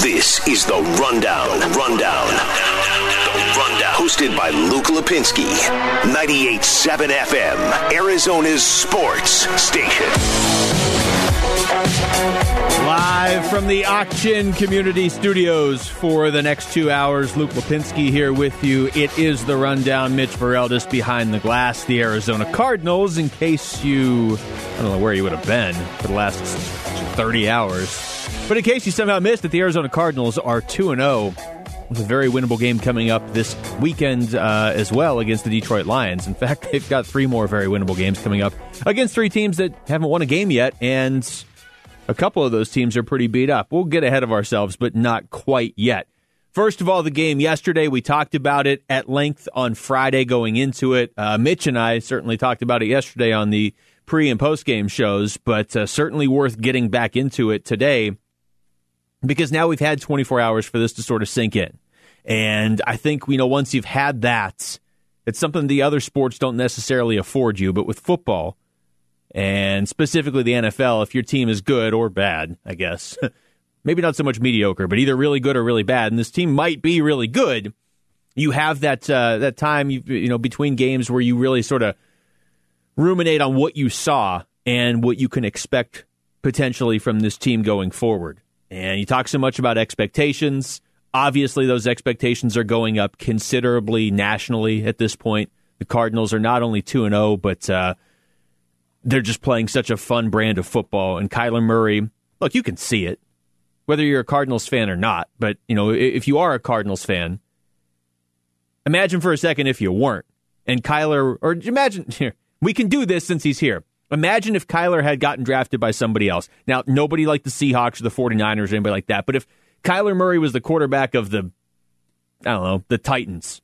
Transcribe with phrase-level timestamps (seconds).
[0.00, 1.48] This is the Rundown.
[1.72, 2.26] Rundown.
[2.28, 3.94] The Rundown.
[3.94, 5.48] Hosted by Luke Lapinski.
[6.12, 7.92] 98.7 FM.
[7.92, 10.06] Arizona's sports station.
[12.84, 18.62] Live from the Auction Community Studios for the next two hours, Luke Lapinski here with
[18.62, 18.90] you.
[18.94, 20.16] It is the rundown.
[20.16, 21.84] Mitch Vareldis behind the glass.
[21.84, 24.36] The Arizona Cardinals, in case you,
[24.76, 26.42] I don't know where you would have been for the last
[27.16, 27.88] 30 hours,
[28.48, 31.34] but in case you somehow missed it, the Arizona Cardinals are 2 0
[31.88, 35.86] with a very winnable game coming up this weekend uh, as well against the Detroit
[35.86, 36.26] Lions.
[36.26, 38.52] In fact, they've got three more very winnable games coming up
[38.84, 41.44] against three teams that haven't won a game yet, and
[42.08, 43.72] a couple of those teams are pretty beat up.
[43.72, 46.08] We'll get ahead of ourselves, but not quite yet.
[46.52, 50.56] First of all, the game yesterday, we talked about it at length on Friday going
[50.56, 51.12] into it.
[51.16, 53.74] Uh, Mitch and I certainly talked about it yesterday on the
[54.06, 58.16] pre and post game shows, but uh, certainly worth getting back into it today
[59.26, 61.78] because now we've had 24 hours for this to sort of sink in.
[62.24, 64.78] And I think, you know, once you've had that,
[65.26, 68.56] it's something the other sports don't necessarily afford you, but with football,
[69.34, 73.18] and specifically the NFL, if your team is good or bad, I guess,
[73.84, 76.52] maybe not so much mediocre, but either really good or really bad, and this team
[76.52, 77.74] might be really good,
[78.34, 81.82] you have that uh, that time you, you know between games where you really sort
[81.82, 81.96] of
[82.96, 86.04] ruminate on what you saw and what you can expect
[86.42, 88.40] potentially from this team going forward.
[88.74, 90.80] And you talk so much about expectations.
[91.14, 95.52] Obviously, those expectations are going up considerably nationally at this point.
[95.78, 97.94] The Cardinals are not only 2 and 0, but uh,
[99.04, 101.18] they're just playing such a fun brand of football.
[101.18, 103.20] And Kyler Murray, look, you can see it,
[103.86, 105.28] whether you're a Cardinals fan or not.
[105.38, 107.38] But, you know, if you are a Cardinals fan,
[108.84, 110.26] imagine for a second if you weren't.
[110.66, 113.84] And Kyler, or imagine, here, we can do this since he's here.
[114.14, 116.48] Imagine if Kyler had gotten drafted by somebody else.
[116.66, 119.46] Now, nobody like the Seahawks or the 49ers or anybody like that, but if
[119.82, 121.50] Kyler Murray was the quarterback of the,
[122.46, 123.60] I don't know, the Titans,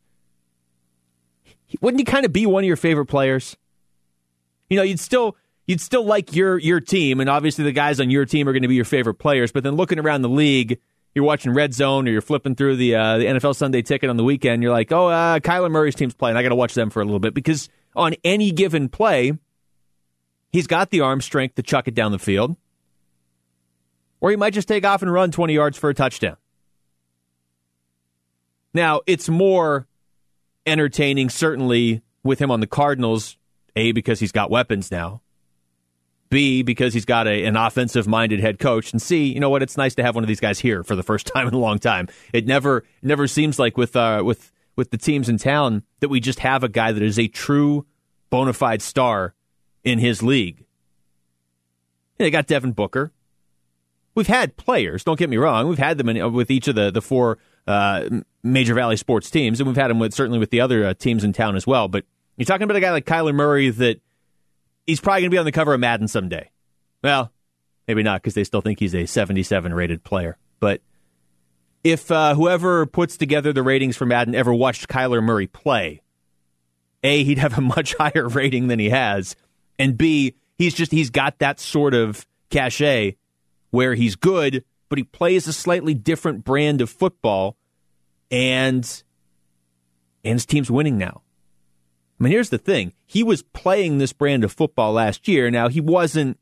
[1.81, 3.57] wouldn't he kind of be one of your favorite players?
[4.69, 8.11] You know, you'd still you'd still like your your team, and obviously the guys on
[8.11, 9.53] your team are going to be your favorite players.
[9.53, 10.81] But then looking around the league,
[11.15, 14.17] you're watching Red Zone or you're flipping through the uh, the NFL Sunday Ticket on
[14.17, 14.63] the weekend.
[14.63, 16.37] You're like, oh, uh, Kyler Murray's team's playing.
[16.37, 19.33] I got to watch them for a little bit because on any given play,
[20.53, 22.57] he's got the arm strength to chuck it down the field,
[24.21, 26.37] or he might just take off and run 20 yards for a touchdown.
[28.73, 29.87] Now it's more
[30.67, 33.37] entertaining, certainly with him on the Cardinals
[33.77, 35.23] a, because he's got weapons now.
[36.29, 38.93] B, because he's got a, an offensive minded head coach.
[38.93, 39.63] And C, you know what?
[39.63, 41.59] It's nice to have one of these guys here for the first time in a
[41.59, 42.09] long time.
[42.33, 46.21] It never never seems like with uh, with with the teams in town that we
[46.21, 47.85] just have a guy that is a true
[48.31, 49.35] bona fide star
[49.85, 50.65] in his league.
[52.19, 53.13] They got Devin Booker.
[54.15, 55.69] We've had players, don't get me wrong.
[55.69, 58.09] We've had them in, with each of the, the four uh,
[58.43, 61.25] Major Valley sports teams, and we've had them with certainly with the other uh, teams
[61.25, 61.89] in town as well.
[61.89, 62.05] But
[62.37, 64.01] you're talking about a guy like Kyler Murray that
[64.87, 66.51] he's probably going to be on the cover of Madden someday.
[67.03, 67.33] Well,
[67.87, 70.37] maybe not because they still think he's a 77 rated player.
[70.59, 70.83] But
[71.85, 76.03] if uh, whoever puts together the ratings for Madden ever watched Kyler Murray play,
[77.03, 79.37] A, he'd have a much higher rating than he has.
[79.81, 83.17] And B, he's just, he's got that sort of cachet
[83.71, 87.57] where he's good, but he plays a slightly different brand of football
[88.31, 89.03] and
[90.23, 91.23] and his team's winning now.
[92.19, 92.93] I mean, here's the thing.
[93.07, 95.51] He was playing this brand of football last year.
[95.51, 96.39] Now he wasn't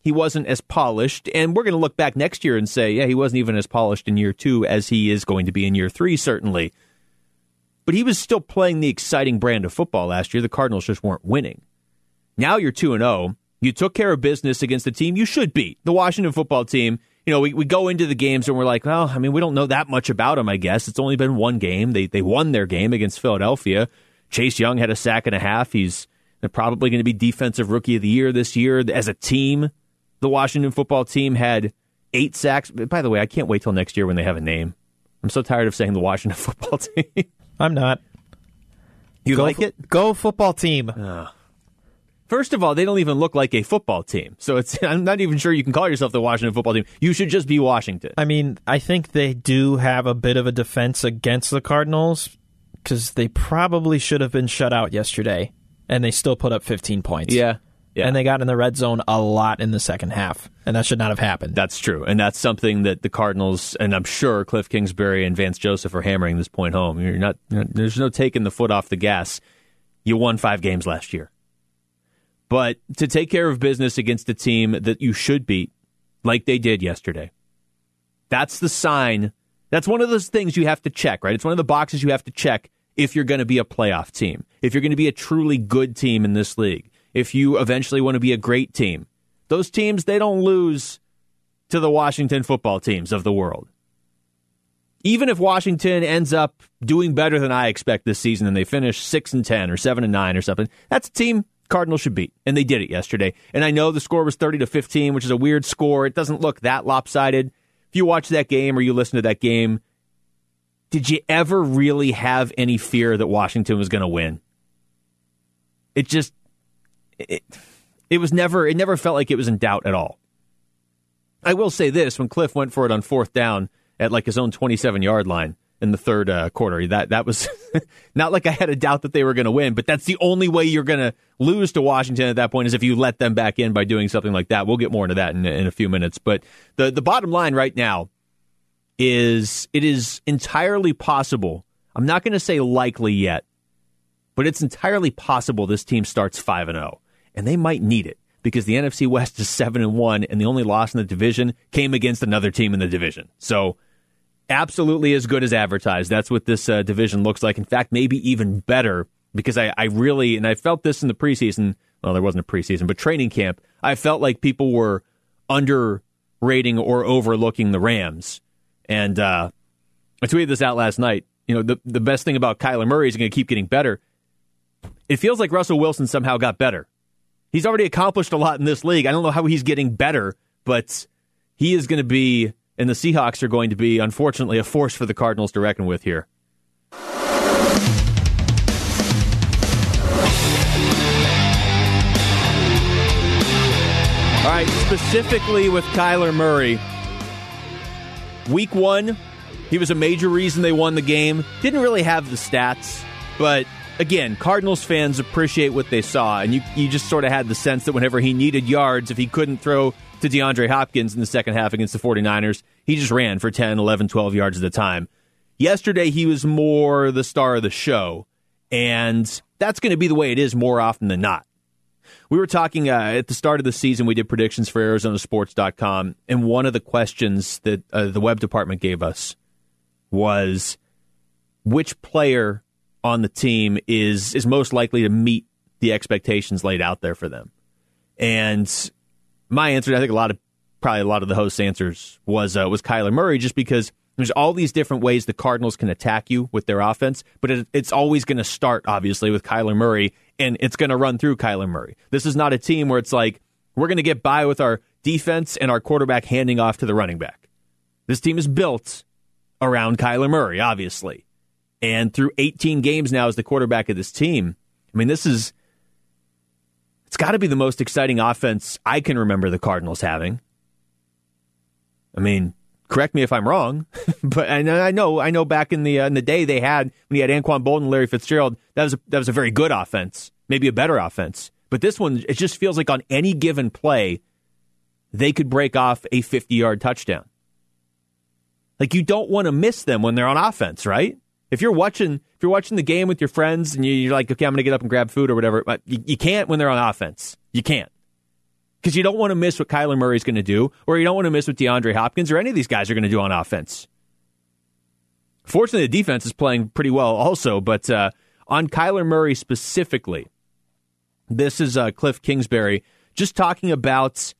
[0.00, 3.04] he wasn't as polished, and we're going to look back next year and say, yeah,
[3.04, 5.74] he wasn't even as polished in year two as he is going to be in
[5.74, 6.72] year three, certainly.
[7.84, 10.40] But he was still playing the exciting brand of football last year.
[10.40, 11.60] The Cardinals just weren't winning.
[12.36, 13.10] Now you're two and zero.
[13.10, 13.36] Oh.
[13.62, 16.98] You took care of business against the team you should beat, the Washington football team.
[17.26, 19.40] You know, we, we go into the games and we're like, well, I mean, we
[19.40, 20.88] don't know that much about them, I guess.
[20.88, 21.92] It's only been one game.
[21.92, 23.88] They they won their game against Philadelphia.
[24.30, 25.72] Chase Young had a sack and a half.
[25.72, 26.06] He's
[26.52, 28.78] probably going to be defensive rookie of the year this year.
[28.78, 29.70] As a team,
[30.20, 31.74] the Washington football team had
[32.14, 32.70] eight sacks.
[32.70, 34.74] By the way, I can't wait till next year when they have a name.
[35.22, 37.26] I'm so tired of saying the Washington football team.
[37.58, 38.00] I'm not.
[39.24, 39.88] You go like it?
[39.88, 40.88] Go football team.
[40.88, 41.28] Uh,
[42.30, 44.36] first of all, they don't even look like a football team.
[44.38, 46.86] So it's I'm not even sure you can call yourself the Washington football team.
[47.00, 48.12] You should just be Washington.
[48.16, 52.30] I mean, I think they do have a bit of a defense against the Cardinals
[52.82, 55.52] because they probably should have been shut out yesterday,
[55.88, 57.34] and they still put up 15 points.
[57.34, 57.56] Yeah.
[57.94, 58.06] Yeah.
[58.06, 60.86] And they got in the red zone a lot in the second half, and that
[60.86, 61.56] should not have happened.
[61.56, 65.58] That's true, and that's something that the Cardinals and I'm sure Cliff Kingsbury and Vance
[65.58, 67.00] Joseph are hammering this point home.
[67.00, 69.40] You're not, there's no taking the foot off the gas.
[70.04, 71.32] You won five games last year,
[72.50, 75.72] but to take care of business against a team that you should beat,
[76.22, 77.30] like they did yesterday,
[78.28, 79.32] That's the sign.
[79.70, 81.34] That's one of those things you have to check, right?
[81.34, 83.64] It's one of the boxes you have to check if you're going to be a
[83.64, 87.34] playoff team, if you're going to be a truly good team in this league, if
[87.34, 89.06] you eventually want to be a great team.
[89.48, 90.98] Those teams, they don't lose
[91.70, 93.68] to the Washington football teams of the world.
[95.02, 99.00] Even if Washington ends up doing better than I expect this season and they finish
[99.00, 102.34] 6 and 10 or 7 and 9 or something, that's a team Cardinals should beat.
[102.44, 103.32] And they did it yesterday.
[103.54, 106.04] And I know the score was 30 to 15, which is a weird score.
[106.04, 107.46] It doesn't look that lopsided.
[107.88, 109.80] If you watch that game or you listen to that game,
[110.90, 114.40] did you ever really have any fear that Washington was going to win?
[115.94, 116.34] It just
[117.18, 117.42] it,
[118.10, 120.18] it was never it never felt like it was in doubt at all.
[121.42, 123.68] I will say this: when Cliff went for it on fourth down
[123.98, 127.48] at like his own 27 yard line in the third uh, quarter, that that was
[128.14, 130.16] not like I had a doubt that they were going to win, but that's the
[130.20, 133.18] only way you're going to lose to Washington at that point is if you let
[133.18, 134.66] them back in by doing something like that.
[134.66, 136.42] We'll get more into that in, in a few minutes, but
[136.76, 138.10] the the bottom line right now
[138.98, 141.64] is it is entirely possible.
[141.96, 143.44] I'm not going to say likely yet,
[144.34, 147.00] but it's entirely possible this team starts 5 and 0
[147.34, 150.46] and they might need it because the NFC West is 7 and 1 and the
[150.46, 153.28] only loss in the division came against another team in the division.
[153.38, 153.76] So
[154.50, 156.10] absolutely as good as advertised.
[156.10, 157.56] That's what this uh, division looks like.
[157.56, 161.14] In fact, maybe even better because I, I really and I felt this in the
[161.14, 161.76] preseason.
[162.02, 163.60] Well, there wasn't a preseason, but training camp.
[163.82, 165.02] I felt like people were
[165.48, 168.40] underrating or overlooking the Rams
[168.90, 169.50] and uh,
[170.20, 171.24] I tweeted this out last night.
[171.46, 174.00] You know, the, the best thing about Kyler Murray is going to keep getting better.
[175.08, 176.88] It feels like Russell Wilson somehow got better.
[177.52, 179.06] He's already accomplished a lot in this league.
[179.06, 181.06] I don't know how he's getting better, but
[181.56, 184.94] he is going to be, and the Seahawks are going to be, unfortunately, a force
[184.94, 186.26] for the Cardinals to reckon with here.
[186.92, 186.98] All
[194.46, 196.80] right, specifically with Kyler Murray,
[198.48, 199.18] Week one,
[199.68, 201.44] he was a major reason they won the game.
[201.60, 203.04] Didn't really have the stats,
[203.38, 203.66] but
[203.98, 207.54] again, Cardinals fans appreciate what they saw, and you you just sort of had the
[207.54, 211.26] sense that whenever he needed yards, if he couldn't throw to DeAndre Hopkins in the
[211.26, 214.70] second half against the 49ers, he just ran for 10, 11, 12 yards at a
[214.70, 215.08] time.
[215.58, 218.26] Yesterday, he was more the star of the show,
[218.70, 221.46] and that's going to be the way it is more often than not.
[222.28, 224.06] We were talking uh, at the start of the season.
[224.06, 228.80] We did predictions for ArizonaSports.com, and one of the questions that uh, the web department
[228.80, 229.36] gave us
[230.10, 230.78] was
[231.64, 232.62] which player
[233.02, 235.46] on the team is is most likely to meet
[235.80, 237.50] the expectations laid out there for them.
[238.18, 238.90] And
[239.50, 240.38] my answer, I think a lot of
[240.80, 244.30] probably a lot of the hosts' answers was uh, was Kyler Murray, just because there's
[244.32, 247.92] all these different ways the Cardinals can attack you with their offense, but it, it's
[247.92, 251.68] always going to start obviously with Kyler Murray and it's going to run through Kyler
[251.68, 251.96] Murray.
[252.10, 253.40] This is not a team where it's like,
[253.76, 256.94] we're going to get by with our defense and our quarterback handing off to the
[256.94, 257.48] running back.
[258.06, 259.04] This team is built
[259.62, 261.24] around Kyler Murray, obviously.
[261.80, 264.56] And through 18 games now as the quarterback of this team,
[264.92, 265.52] I mean, this is,
[267.10, 270.40] it's got to be the most exciting offense I can remember the Cardinals having.
[272.16, 272.54] I mean,
[272.86, 273.86] correct me if I'm wrong,
[274.22, 276.60] but I know, I know, I know back in the uh, in the day they
[276.60, 279.50] had when you had Anquan Boldin, Larry Fitzgerald, that was a, that was a very
[279.50, 281.50] good offense, maybe a better offense.
[281.68, 284.20] But this one, it just feels like on any given play,
[285.12, 287.28] they could break off a 50 yard touchdown.
[288.78, 291.18] Like you don't want to miss them when they're on offense, right?
[291.50, 294.44] If you're watching, if you're watching the game with your friends and you're like, okay,
[294.44, 296.58] I'm going to get up and grab food or whatever, but you, you can't when
[296.58, 297.36] they're on offense.
[297.52, 297.90] You can't
[298.80, 301.04] because you don't want to miss what Kyler Murray is going to do, or you
[301.04, 303.10] don't want to miss what DeAndre Hopkins or any of these guys are going to
[303.10, 303.86] do on offense.
[305.44, 308.10] Fortunately, the defense is playing pretty well also, but uh,
[308.46, 310.28] on Kyler Murray specifically,
[311.28, 312.82] this is uh, Cliff Kingsbury
[313.14, 314.34] just talking about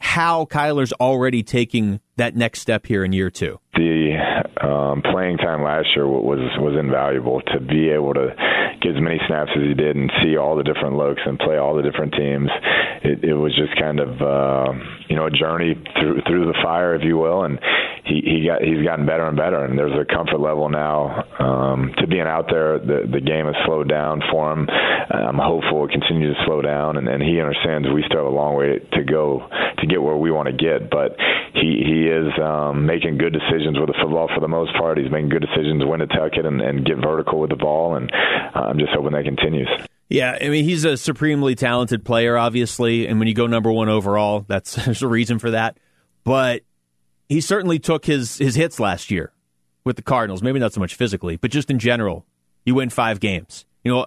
[0.00, 3.60] how Kyler's already taking that next step here in year two.
[3.74, 4.16] The
[4.60, 8.34] um, playing time last year was was invaluable to be able to
[8.80, 11.56] get as many snaps as he did and see all the different looks and play
[11.56, 12.48] all the different teams.
[13.02, 14.72] It, it was just kind of uh,
[15.08, 17.58] you know a journey through through the fire, if you will, and
[18.04, 19.64] he he got he's gotten better and better.
[19.64, 22.78] And there's a comfort level now um, to being out there.
[22.78, 24.68] The the game has slowed down for him.
[24.68, 28.36] I'm hopeful it continues to slow down, and, and he understands we still have a
[28.36, 30.90] long way to go to get where we want to get.
[30.90, 31.16] But
[31.54, 34.98] he he is um, making good decisions with the football for the most part.
[34.98, 37.96] He's making good decisions when to tuck it and, and get vertical with the ball,
[37.96, 38.10] and
[38.54, 39.68] uh, I'm just hoping that continues.
[40.08, 43.88] Yeah, I mean he's a supremely talented player, obviously, and when you go number one
[43.88, 45.78] overall, that's there's a reason for that.
[46.24, 46.62] But
[47.28, 49.32] he certainly took his his hits last year
[49.84, 50.42] with the Cardinals.
[50.42, 52.26] Maybe not so much physically, but just in general,
[52.64, 53.66] you win five games.
[53.84, 54.06] You know,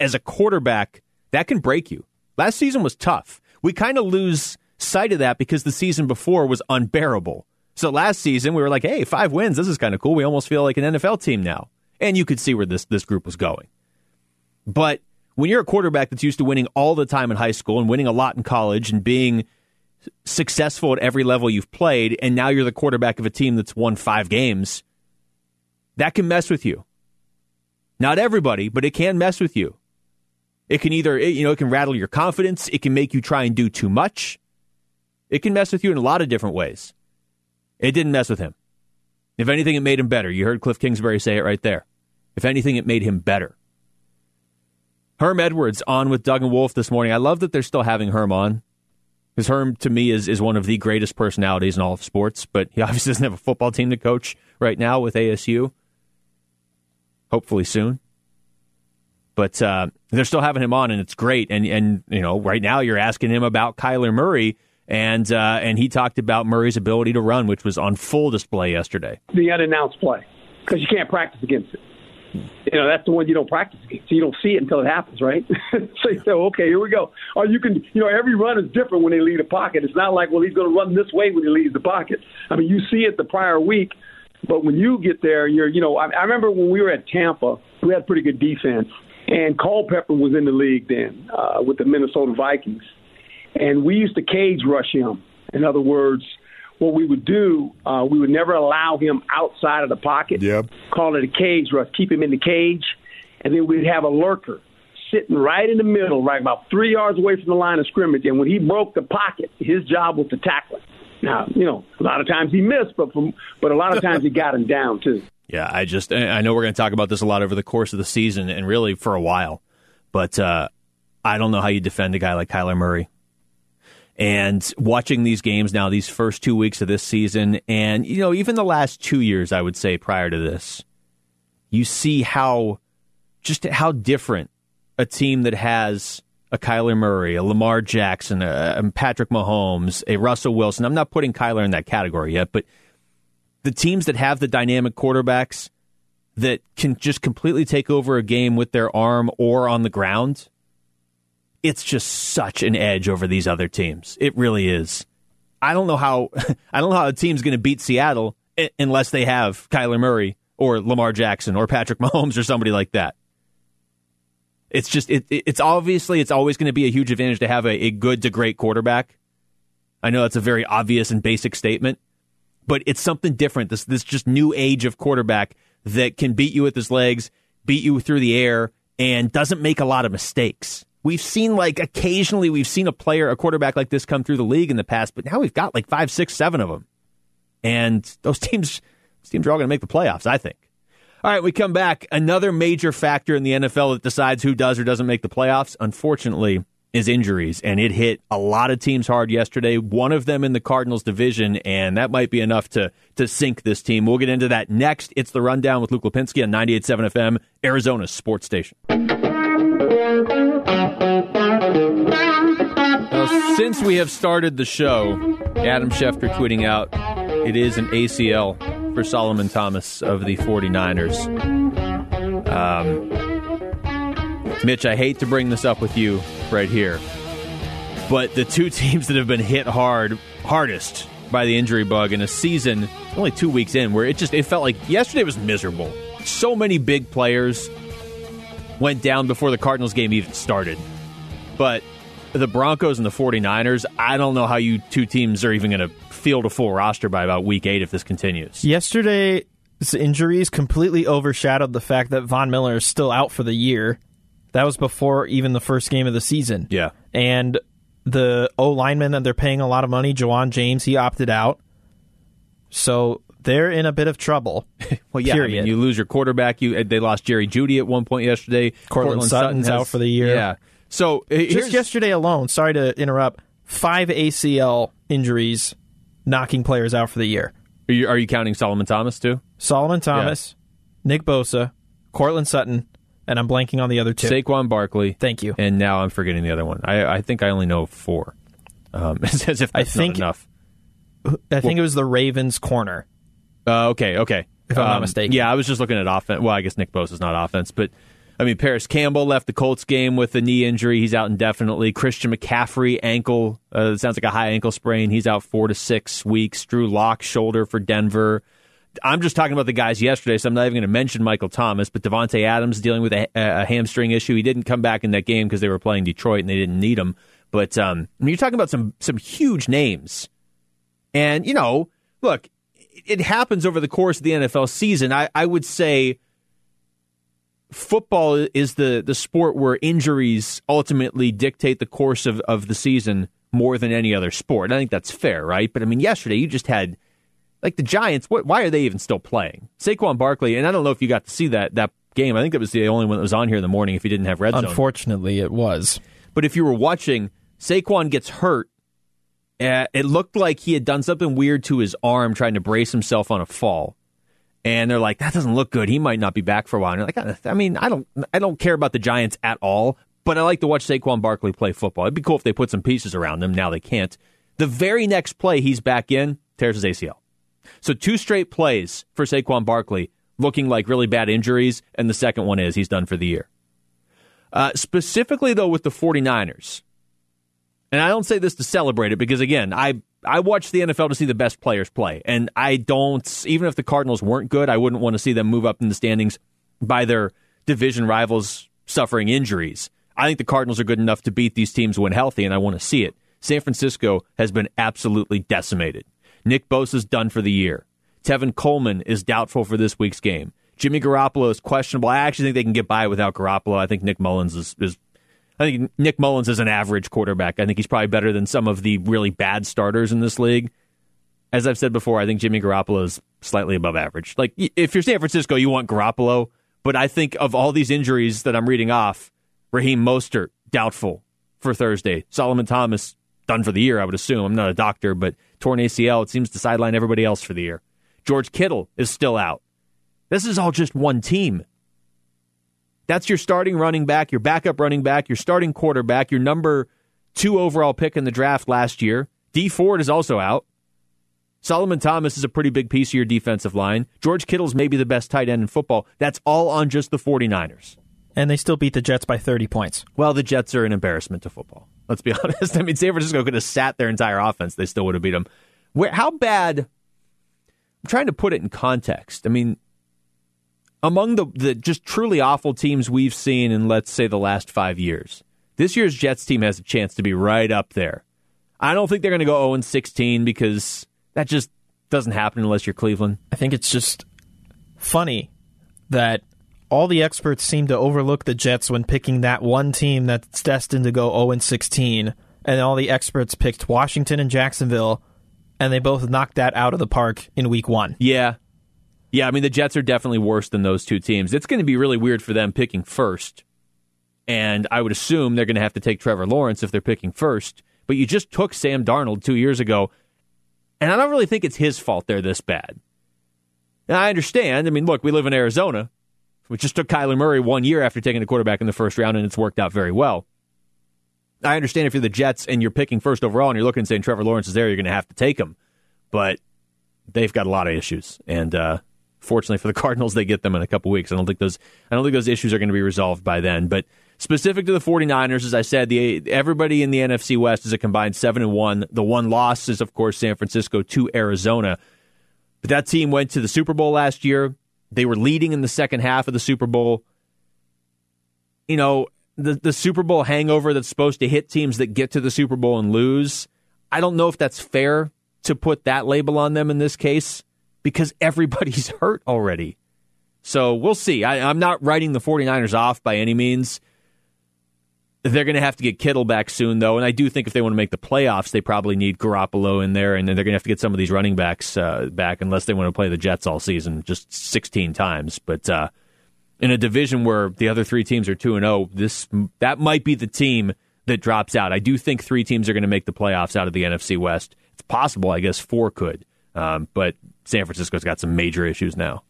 [0.00, 2.04] as a quarterback, that can break you.
[2.36, 3.40] Last season was tough.
[3.62, 7.46] We kind of lose sight of that because the season before was unbearable.
[7.74, 10.14] So last season we were like, hey, five wins, this is kind of cool.
[10.14, 11.68] We almost feel like an NFL team now.
[12.00, 13.68] And you could see where this this group was going.
[14.66, 15.00] But
[15.34, 17.88] when you're a quarterback that's used to winning all the time in high school and
[17.88, 19.44] winning a lot in college and being
[20.24, 23.74] successful at every level you've played, and now you're the quarterback of a team that's
[23.74, 24.82] won five games,
[25.96, 26.84] that can mess with you.
[27.98, 29.76] Not everybody, but it can mess with you.
[30.68, 32.68] It can either, you know, it can rattle your confidence.
[32.68, 34.38] It can make you try and do too much.
[35.28, 36.94] It can mess with you in a lot of different ways.
[37.78, 38.54] It didn't mess with him.
[39.38, 40.30] If anything, it made him better.
[40.30, 41.84] You heard Cliff Kingsbury say it right there.
[42.36, 43.56] If anything, it made him better.
[45.22, 47.12] Herm Edwards on with Doug and Wolf this morning.
[47.12, 48.60] I love that they're still having Herm on.
[49.36, 52.44] Because Herm, to me, is, is one of the greatest personalities in all of sports,
[52.44, 55.70] but he obviously doesn't have a football team to coach right now with ASU.
[57.30, 58.00] Hopefully soon.
[59.36, 61.52] But uh, they're still having him on, and it's great.
[61.52, 65.78] And, and you know, right now you're asking him about Kyler Murray, and, uh, and
[65.78, 69.20] he talked about Murray's ability to run, which was on full display yesterday.
[69.32, 70.26] The unannounced play,
[70.64, 71.80] because you can't practice against it
[72.32, 74.08] you know that's the one you don't practice against.
[74.08, 75.44] So you don't see it until it happens, right?
[75.72, 77.12] so you okay, here we go.
[77.36, 79.84] Or you can, you know, every run is different when they leave the pocket.
[79.84, 82.20] It's not like, well, he's going to run this way when he leaves the pocket.
[82.50, 83.92] I mean, you see it the prior week,
[84.48, 87.06] but when you get there, you're, you know, I, I remember when we were at
[87.08, 88.88] Tampa, we had pretty good defense,
[89.28, 92.82] and Culpepper was in the league then uh, with the Minnesota Vikings,
[93.54, 95.22] and we used to cage rush him.
[95.52, 96.24] In other words,
[96.82, 100.42] what we would do, uh, we would never allow him outside of the pocket.
[100.42, 100.66] Yep.
[100.92, 101.88] Call it a cage rush.
[101.96, 102.84] Keep him in the cage,
[103.40, 104.60] and then we'd have a lurker
[105.12, 108.24] sitting right in the middle, right about three yards away from the line of scrimmage.
[108.24, 110.84] And when he broke the pocket, his job was to tackle him.
[111.22, 114.02] Now, you know, a lot of times he missed, but from, but a lot of
[114.02, 115.22] times he got him down too.
[115.46, 117.62] Yeah, I just I know we're going to talk about this a lot over the
[117.62, 119.62] course of the season and really for a while,
[120.10, 120.68] but uh,
[121.24, 123.08] I don't know how you defend a guy like Kyler Murray.
[124.22, 128.32] And watching these games now, these first two weeks of this season, and you know,
[128.32, 130.84] even the last two years, I would say prior to this,
[131.70, 132.78] you see how
[133.40, 134.48] just how different
[134.96, 140.18] a team that has a Kyler Murray, a Lamar Jackson, a, a Patrick Mahomes, a
[140.18, 140.84] Russell Wilson.
[140.84, 142.64] I'm not putting Kyler in that category yet, but
[143.64, 145.68] the teams that have the dynamic quarterbacks
[146.36, 150.48] that can just completely take over a game with their arm or on the ground
[151.62, 154.18] it's just such an edge over these other teams.
[154.20, 155.06] It really is.
[155.60, 156.30] I don't know how
[156.72, 158.36] I don't know how a team's going to beat Seattle
[158.78, 163.14] unless they have Kyler Murray or Lamar Jackson or Patrick Mahomes or somebody like that.
[164.70, 167.66] It's just it, it's obviously it's always going to be a huge advantage to have
[167.66, 169.18] a, a good to great quarterback.
[170.02, 171.98] I know that's a very obvious and basic statement,
[172.66, 173.70] but it's something different.
[173.70, 175.54] This this just new age of quarterback
[175.84, 177.30] that can beat you with his legs,
[177.64, 180.84] beat you through the air, and doesn't make a lot of mistakes.
[181.02, 184.44] We've seen like occasionally we've seen a player, a quarterback like this come through the
[184.44, 186.86] league in the past, but now we've got like five, six, seven of them,
[187.64, 188.80] and those teams,
[189.22, 190.26] those teams are all going to make the playoffs.
[190.26, 190.56] I think.
[191.24, 192.06] All right, we come back.
[192.10, 195.76] Another major factor in the NFL that decides who does or doesn't make the playoffs,
[195.78, 199.78] unfortunately, is injuries, and it hit a lot of teams hard yesterday.
[199.78, 203.62] One of them in the Cardinals division, and that might be enough to to sink
[203.62, 204.04] this team.
[204.04, 205.12] We'll get into that next.
[205.16, 208.76] It's the rundown with Luke Lapinski on 98.7 FM, Arizona Sports Station.
[213.56, 215.12] Since we have started the show,
[215.56, 216.88] Adam Schefter tweeting out,
[217.46, 218.56] it is an ACL
[218.94, 221.16] for Solomon Thomas of the 49ers.
[222.48, 223.08] Um,
[224.64, 226.98] Mitch, I hate to bring this up with you right here,
[228.10, 232.20] but the two teams that have been hit hard, hardest by the injury bug in
[232.22, 235.92] a season, only two weeks in, where it just it felt like yesterday was miserable.
[236.24, 237.68] So many big players
[238.80, 240.78] went down before the Cardinals game even started.
[241.56, 241.82] But
[242.32, 245.88] the Broncos and the 49ers, I don't know how you two teams are even going
[245.88, 248.64] to field a full roster by about week eight if this continues.
[248.64, 249.44] Yesterday's
[249.94, 253.98] injuries completely overshadowed the fact that Von Miller is still out for the year.
[254.52, 256.68] That was before even the first game of the season.
[256.70, 256.90] Yeah.
[257.12, 257.58] And
[258.04, 261.60] the O lineman that they're paying a lot of money, Ja'Wuan James, he opted out.
[262.70, 264.66] So they're in a bit of trouble.
[265.12, 265.34] well, yeah.
[265.34, 266.62] I mean, you lose your quarterback.
[266.62, 268.70] You they lost Jerry Jeudy at one point yesterday.
[268.70, 270.34] Courtland, Courtland Sutton's Sutton has- out for the year.
[270.34, 270.54] Yeah.
[270.92, 275.74] So Just yesterday alone, sorry to interrupt, five ACL injuries
[276.26, 277.54] knocking players out for the year.
[277.88, 279.40] are you, are you counting Solomon Thomas too?
[279.56, 280.54] Solomon Thomas,
[281.02, 281.72] Nick Bosa,
[282.12, 282.86] Courtland Sutton,
[283.26, 284.28] and I'm blanking on the other two.
[284.28, 285.14] Saquon Barkley.
[285.18, 285.54] Thank you.
[285.56, 286.80] And now I'm forgetting the other one.
[286.84, 288.36] I, I think I only know four.
[288.92, 290.48] Um, it's as if I that's think- not enough.
[291.50, 293.06] I think it was the Ravens corner.
[293.66, 294.46] Uh, okay, okay.
[294.68, 295.32] If I'm not Um, mistaken.
[295.32, 296.42] Yeah, I was just looking at offense.
[296.42, 297.90] Well, I guess Nick Bosa is not offense, but
[298.42, 300.98] I mean, Parris Campbell left the Colts game with a knee injury.
[300.98, 301.92] He's out indefinitely.
[301.92, 305.10] Christian McCaffrey, ankle, uh, sounds like a high ankle sprain.
[305.10, 306.64] He's out four to six weeks.
[306.64, 308.42] Drew Lock, shoulder for Denver.
[309.04, 311.50] I'm just talking about the guys yesterday, so I'm not even going to mention Michael
[311.50, 311.88] Thomas.
[311.88, 314.34] But Davante Adams dealing with a, a, hamstring issue.
[314.34, 316.80] He didn't come back in that game because they were playing Detroit and they didn't
[316.80, 317.14] need him.
[317.52, 320.28] But um, I mean, you're talking about some some huge names,
[321.14, 321.90] and you know,
[322.22, 322.48] look,
[323.06, 325.12] it happens over the course of the NFL season.
[325.12, 326.18] I, I would say
[327.72, 333.28] football is the, the sport where injuries ultimately dictate the course of, of the season
[333.52, 334.72] more than any other sport.
[334.72, 335.72] I think that's fair, right?
[335.72, 336.96] But I mean, yesterday you just had
[337.62, 338.28] like the Giants.
[338.30, 339.68] What, why are they even still playing?
[339.78, 342.36] Saquon Barkley, and I don't know if you got to see that that game.
[342.36, 343.94] I think that was the only one that was on here in the morning.
[343.94, 346.00] If you didn't have red zone, unfortunately, it was.
[346.34, 348.68] But if you were watching, Saquon gets hurt.
[349.60, 352.90] Uh, it looked like he had done something weird to his arm, trying to brace
[352.90, 353.96] himself on a fall
[354.64, 355.88] and they're like, that doesn't look good.
[355.88, 356.92] He might not be back for a while.
[356.92, 359.98] And you're like, I mean, I don't, I don't care about the Giants at all,
[360.24, 362.04] but I like to watch Saquon Barkley play football.
[362.04, 363.52] It'd be cool if they put some pieces around him.
[363.52, 364.16] Now they can't.
[364.58, 367.16] The very next play he's back in, tears his ACL.
[367.80, 372.46] So two straight plays for Saquon Barkley looking like really bad injuries, and the second
[372.46, 373.48] one is he's done for the year.
[374.52, 376.82] Uh, specifically, though, with the 49ers,
[377.90, 381.08] and I don't say this to celebrate it because, again, I I watch the NFL
[381.08, 383.44] to see the best players play, and I don't.
[383.46, 385.88] Even if the Cardinals weren't good, I wouldn't want to see them move up in
[385.88, 386.38] the standings
[386.80, 387.32] by their
[387.66, 389.90] division rivals suffering injuries.
[390.16, 392.58] I think the Cardinals are good enough to beat these teams when healthy, and I
[392.58, 393.14] want to see it.
[393.40, 396.04] San Francisco has been absolutely decimated.
[396.44, 397.86] Nick Bosa's done for the year.
[398.22, 400.52] Tevin Coleman is doubtful for this week's game.
[400.76, 402.08] Jimmy Garoppolo is questionable.
[402.08, 403.76] I actually think they can get by without Garoppolo.
[403.76, 404.96] I think Nick Mullens is, is
[405.62, 407.60] I think Nick Mullens is an average quarterback.
[407.60, 410.72] I think he's probably better than some of the really bad starters in this league.
[411.52, 414.34] As I've said before, I think Jimmy Garoppolo is slightly above average.
[414.36, 416.48] Like if you're San Francisco, you want Garoppolo,
[416.82, 419.30] but I think of all these injuries that I'm reading off,
[419.70, 421.22] Raheem Mostert doubtful
[421.60, 422.24] for Thursday.
[422.28, 423.14] Solomon Thomas
[423.46, 424.44] done for the year, I would assume.
[424.44, 426.24] I'm not a doctor, but torn ACL.
[426.24, 427.82] It seems to sideline everybody else for the year.
[428.24, 429.62] George Kittle is still out.
[430.28, 431.64] This is all just one team.
[433.06, 436.88] That's your starting running back, your backup running back, your starting quarterback, your number
[437.34, 439.28] two overall pick in the draft last year.
[439.52, 440.64] Dee Ford is also out.
[441.60, 444.06] Solomon Thomas is a pretty big piece of your defensive line.
[444.20, 446.06] George Kittle's maybe the best tight end in football.
[446.18, 447.96] That's all on just the 49ers.
[448.34, 450.04] And they still beat the Jets by 30 points.
[450.16, 451.88] Well, the Jets are an embarrassment to football.
[452.08, 452.76] Let's be honest.
[452.76, 454.74] I mean, San Francisco could have sat their entire offense.
[454.74, 455.46] They still would have beat them.
[455.92, 456.80] Where, how bad?
[456.80, 459.46] I'm trying to put it in context.
[459.46, 459.76] I mean,
[461.02, 464.98] among the, the just truly awful teams we've seen in, let's say, the last five
[464.98, 465.42] years,
[465.76, 468.24] this year's Jets team has a chance to be right up there.
[468.78, 471.70] I don't think they're going to go 0 16 because that just
[472.10, 473.38] doesn't happen unless you're Cleveland.
[473.50, 474.24] I think it's just
[474.96, 475.50] funny
[476.10, 476.42] that
[476.90, 481.04] all the experts seem to overlook the Jets when picking that one team that's destined
[481.04, 482.34] to go 0 16,
[482.64, 485.22] and all the experts picked Washington and Jacksonville,
[485.80, 488.16] and they both knocked that out of the park in week one.
[488.18, 488.56] Yeah,
[489.32, 491.52] yeah, I mean the Jets are definitely worse than those two teams.
[491.54, 493.64] It's going to be really weird for them picking first.
[494.46, 497.32] And I would assume they're going to have to take Trevor Lawrence if they're picking
[497.32, 497.82] first.
[498.06, 500.10] But you just took Sam Darnold 2 years ago,
[501.00, 502.98] and I don't really think it's his fault they're this bad.
[504.08, 504.86] Now, I understand.
[504.86, 506.10] I mean, look, we live in Arizona.
[506.68, 509.36] We just took Kyler Murray one year after taking the quarterback in the first round,
[509.36, 510.46] and it's worked out very well.
[511.64, 514.08] I understand if you're the Jets and you're picking first overall and you're looking and
[514.08, 515.76] saying Trevor Lawrence is there, you're going to have to take him.
[516.32, 516.58] But
[517.30, 518.98] they've got a lot of issues, and uh,
[519.42, 521.32] Fortunately for the Cardinals, they get them in a couple weeks.
[521.32, 521.78] I don't think those
[522.10, 523.88] I don't think those issues are going to be resolved by then.
[523.88, 524.06] But
[524.38, 527.98] specific to the 49ers, as I said, the everybody in the NFC West is a
[527.98, 529.06] combined 7 and 1.
[529.10, 531.98] The one loss is of course San Francisco to Arizona.
[532.80, 534.74] But that team went to the Super Bowl last year.
[535.10, 537.24] They were leading in the second half of the Super Bowl.
[538.88, 539.26] You know,
[539.56, 542.76] the the Super Bowl hangover that's supposed to hit teams that get to the Super
[542.76, 543.68] Bowl and lose.
[544.10, 545.32] I don't know if that's fair
[545.64, 547.62] to put that label on them in this case
[548.02, 549.96] because everybody's hurt already.
[550.62, 551.44] So we'll see.
[551.44, 554.00] I, am not writing the 49ers off by any means.
[555.42, 557.72] They're going to have to get Kittle back soon, though, and I do think if
[557.72, 560.64] they want to make the playoffs, they probably need Garoppolo in there, and then they're
[560.64, 563.08] going to have to get some of these running backs uh, back, unless they want
[563.08, 565.58] to play the Jets all season, just 16 times.
[565.58, 566.10] But uh,
[566.78, 569.48] in a division where the other three teams are two and zero, oh, this
[569.80, 570.92] that might be the team
[571.26, 571.92] that drops out.
[571.92, 574.36] I do think three teams are going to make the playoffs out of the NFC
[574.36, 574.76] West.
[574.92, 576.44] It's possible, I guess, four could.
[576.74, 577.34] Um, but
[577.64, 579.42] San Francisco's got some major issues now.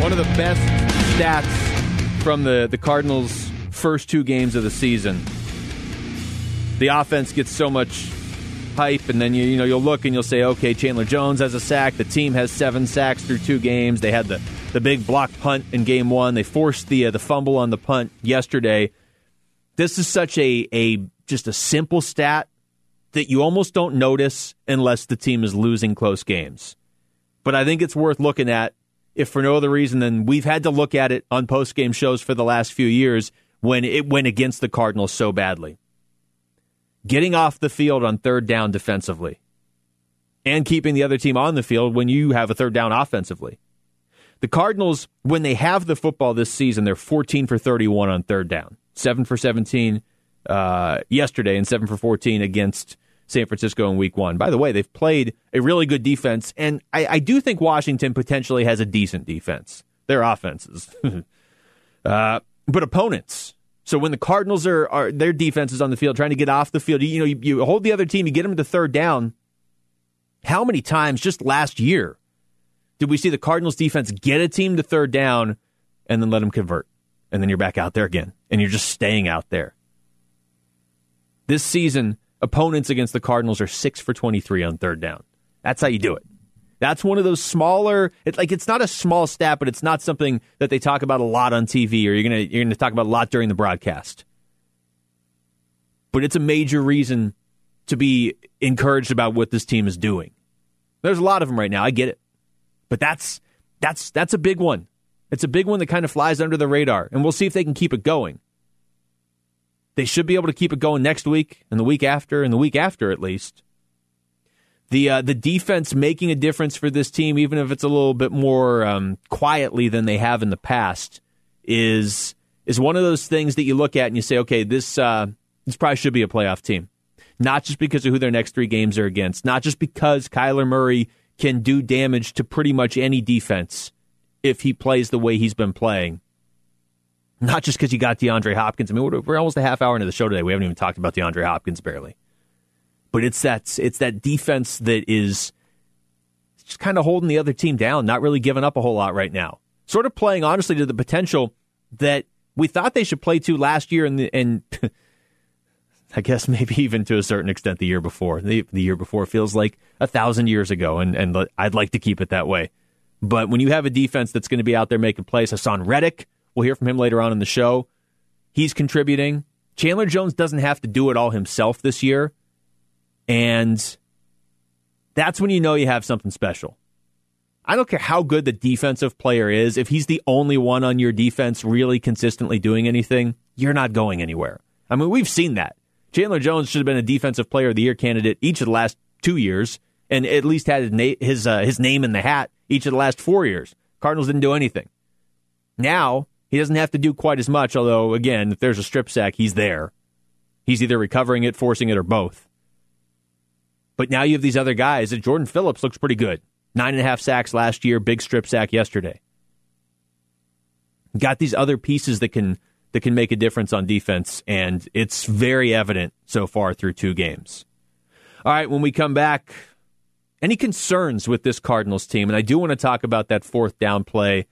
[0.00, 0.60] One of the best
[1.16, 5.20] stats from the, the Cardinals' first two games of the season.
[6.78, 8.08] The offense gets so much
[8.76, 11.54] hype, and then you you know you'll look and you'll say, okay, Chandler Jones has
[11.54, 11.94] a sack.
[11.94, 14.00] The team has seven sacks through two games.
[14.00, 14.40] They had the
[14.76, 16.34] the big block punt in game one.
[16.34, 18.90] They forced the uh, the fumble on the punt yesterday.
[19.76, 22.48] This is such a a just a simple stat
[23.12, 26.76] that you almost don't notice unless the team is losing close games.
[27.42, 28.74] But I think it's worth looking at
[29.14, 31.92] if for no other reason than we've had to look at it on post game
[31.92, 35.78] shows for the last few years when it went against the Cardinals so badly.
[37.06, 39.40] Getting off the field on third down defensively
[40.44, 43.58] and keeping the other team on the field when you have a third down offensively.
[44.40, 48.48] The Cardinals, when they have the football this season, they're 14 for 31 on third
[48.48, 50.02] down, 7 for 17
[50.48, 52.96] uh, yesterday, and 7 for 14 against
[53.26, 54.36] San Francisco in week one.
[54.36, 58.14] By the way, they've played a really good defense, and I, I do think Washington
[58.14, 59.84] potentially has a decent defense.
[60.06, 60.94] Their offenses.
[62.04, 63.54] uh, but opponents.
[63.84, 66.48] So when the Cardinals are, are their defense is on the field trying to get
[66.48, 68.64] off the field, you know, you, you hold the other team, you get them to
[68.64, 69.32] third down.
[70.44, 72.18] How many times just last year
[72.98, 75.56] did we see the Cardinals defense get a team to third down
[76.06, 76.86] and then let them convert?
[77.30, 79.74] And then you're back out there again, and you're just staying out there.
[81.48, 85.22] This season, opponents against the Cardinals are six for 23 on third down.
[85.62, 86.22] That's how you do it.
[86.78, 88.12] That's one of those smaller.
[88.24, 91.20] It's like it's not a small stat, but it's not something that they talk about
[91.20, 93.54] a lot on TV, or you're gonna you're gonna talk about a lot during the
[93.54, 94.24] broadcast.
[96.12, 97.34] But it's a major reason
[97.86, 100.32] to be encouraged about what this team is doing.
[101.02, 101.84] There's a lot of them right now.
[101.84, 102.20] I get it,
[102.88, 103.40] but that's
[103.80, 104.86] that's that's a big one.
[105.30, 107.52] It's a big one that kind of flies under the radar, and we'll see if
[107.52, 108.38] they can keep it going.
[109.96, 112.52] They should be able to keep it going next week and the week after and
[112.52, 113.62] the week after at least.
[114.90, 118.14] The uh, the defense making a difference for this team, even if it's a little
[118.14, 121.20] bit more um, quietly than they have in the past,
[121.64, 122.34] is
[122.66, 125.26] is one of those things that you look at and you say, okay, this uh,
[125.64, 126.88] this probably should be a playoff team.
[127.38, 130.66] Not just because of who their next three games are against, not just because Kyler
[130.66, 133.92] Murray can do damage to pretty much any defense
[134.42, 136.20] if he plays the way he's been playing,
[137.40, 138.90] not just because you got DeAndre Hopkins.
[138.90, 140.42] I mean, we're, we're almost a half hour into the show today.
[140.42, 142.16] We haven't even talked about DeAndre Hopkins barely.
[143.12, 145.52] But it's that it's that defense that is
[146.64, 149.14] just kind of holding the other team down, not really giving up a whole lot
[149.14, 149.60] right now.
[149.86, 151.54] Sort of playing honestly to the potential
[151.92, 154.62] that we thought they should play to last year, and and
[156.14, 158.40] I guess maybe even to a certain extent the year before.
[158.40, 161.98] The, the year before feels like a thousand years ago, and and I'd like to
[161.98, 162.70] keep it that way.
[163.22, 165.86] But when you have a defense that's going to be out there making plays, Haason
[165.86, 167.86] Reddick We'll hear from him later on in the show.
[168.52, 169.44] He's contributing.
[169.76, 172.32] Chandler Jones doesn't have to do it all himself this year.
[173.28, 173.96] And
[175.14, 176.78] that's when you know you have something special.
[177.66, 179.76] I don't care how good the defensive player is.
[179.76, 184.22] If he's the only one on your defense really consistently doing anything, you're not going
[184.22, 184.60] anywhere.
[184.88, 185.76] I mean, we've seen that.
[186.16, 188.70] Chandler Jones should have been a defensive player of the year candidate each of the
[188.70, 192.50] last two years and at least had his, his, uh, his name in the hat
[192.70, 193.74] each of the last four years.
[194.00, 194.88] Cardinals didn't do anything.
[195.76, 199.10] Now, he doesn't have to do quite as much, although, again, if there's a strip
[199.10, 199.92] sack, he's there.
[200.64, 202.48] He's either recovering it, forcing it, or both.
[203.98, 205.10] But now you have these other guys.
[205.10, 206.40] Jordan Phillips looks pretty good.
[206.74, 209.20] Nine and a half sacks last year, big strip sack yesterday.
[211.18, 212.56] Got these other pieces that can
[212.96, 217.12] that can make a difference on defense, and it's very evident so far through two
[217.12, 217.66] games.
[218.42, 219.52] All right, when we come back,
[220.40, 222.30] any concerns with this Cardinals team?
[222.30, 224.46] And I do want to talk about that fourth down play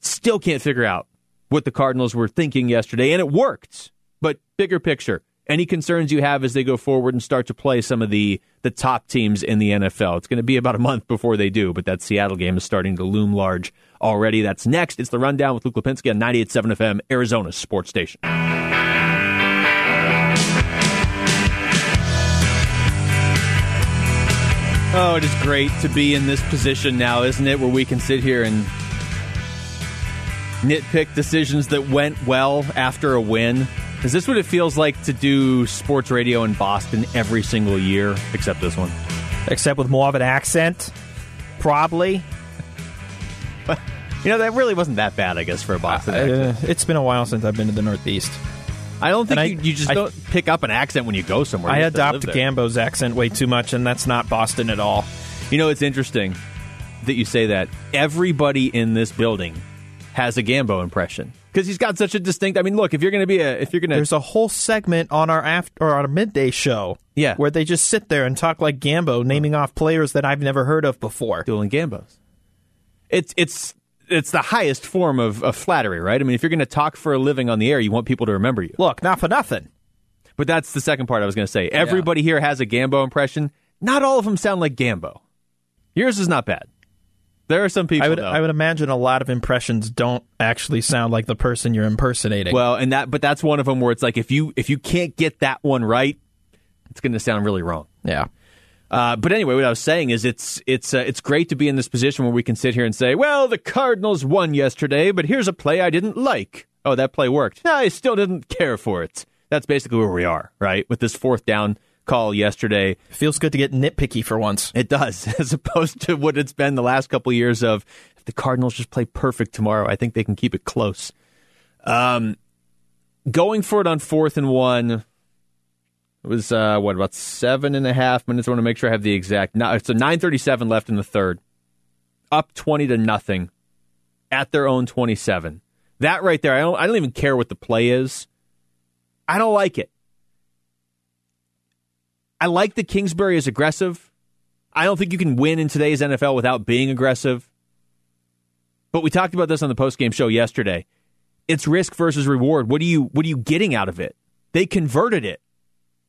[0.00, 1.06] Still can't figure out
[1.50, 3.92] what the Cardinals were thinking yesterday, and it worked.
[4.22, 7.80] But bigger picture, any concerns you have as they go forward and start to play
[7.80, 10.18] some of the the top teams in the NFL?
[10.18, 12.64] It's going to be about a month before they do, but that Seattle game is
[12.64, 14.42] starting to loom large already.
[14.42, 14.98] That's next.
[14.98, 18.20] It's the rundown with Luke Lapinski on 98.7 FM, Arizona Sports Station.
[24.98, 27.60] Oh, it is great to be in this position now, isn't it?
[27.60, 28.64] Where we can sit here and
[30.62, 33.68] nitpick decisions that went well after a win?
[34.04, 38.14] Is this what it feels like to do sports radio in Boston every single year,
[38.34, 38.90] except this one?
[39.48, 40.92] Except with more of an accent,
[41.58, 42.22] probably.
[43.68, 46.96] you know, that really wasn't that bad, I guess, for a Boston uh, It's been
[46.96, 48.30] a while since I've been to the Northeast.
[49.00, 51.44] I don't think you, you, just I, don't pick up an accent when you go
[51.44, 51.72] somewhere.
[51.72, 55.04] I adopt Gambo's accent way too much, and that's not Boston at all.
[55.50, 56.34] You know, it's interesting
[57.04, 57.68] that you say that.
[57.92, 59.60] Everybody in this building
[60.14, 62.58] has a Gambo impression because he's got such a distinct.
[62.58, 64.20] I mean, look, if you're going to be a, if you're going to, there's a
[64.20, 68.26] whole segment on our after or our midday show, yeah, where they just sit there
[68.26, 72.18] and talk like Gambo, naming off players that I've never heard of before, dueling Gambos.
[73.08, 73.74] It's it's
[74.10, 76.20] it's the highest form of, of flattery, right?
[76.20, 78.06] I mean, if you're going to talk for a living on the air, you want
[78.06, 78.74] people to remember you.
[78.78, 79.70] Look, not for nothing.
[80.36, 81.70] But that's the second part I was going to say.
[81.70, 83.50] Everybody here has a Gambo impression.
[83.80, 85.20] Not all of them sound like Gambo.
[85.94, 86.64] Yours is not bad.
[87.48, 88.06] There are some people.
[88.06, 88.26] I would though.
[88.28, 92.52] I would imagine a lot of impressions don't actually sound like the person you're impersonating.
[92.54, 94.78] Well, and that, but that's one of them where it's like if you if you
[94.78, 96.18] can't get that one right,
[96.90, 97.86] it's going to sound really wrong.
[98.04, 98.26] yeah.
[98.88, 101.66] Uh, but anyway, what I was saying is it's it's uh, it's great to be
[101.66, 105.10] in this position where we can sit here and say, well, the Cardinals won yesterday,
[105.10, 106.68] but here's a play I didn't like.
[106.84, 107.64] Oh, that play worked.
[107.64, 109.26] No, I still didn't care for it.
[109.50, 110.88] That's basically where we are, right?
[110.88, 114.72] With this fourth down call yesterday, Feels good to get nitpicky for once.
[114.74, 117.84] it does, as opposed to what it's been the last couple of years of
[118.16, 121.12] if the Cardinals just play perfect tomorrow, I think they can keep it close.
[121.84, 122.36] Um,
[123.30, 124.90] going for it on fourth and one.
[126.24, 128.48] It was uh, what about seven and a half minutes?
[128.48, 129.54] I want to make sure I have the exact.
[129.54, 131.38] No, a nine thirty-seven left in the third.
[132.32, 133.50] Up twenty to nothing,
[134.32, 135.60] at their own twenty-seven.
[136.00, 136.76] That right there, I don't.
[136.76, 138.26] I don't even care what the play is.
[139.28, 139.90] I don't like it.
[142.40, 144.10] I like that Kingsbury is aggressive.
[144.72, 147.48] I don't think you can win in today's NFL without being aggressive.
[148.92, 150.86] But we talked about this on the postgame show yesterday.
[151.48, 152.70] It's risk versus reward.
[152.70, 154.16] What are you what are you getting out of it?
[154.52, 155.40] They converted it.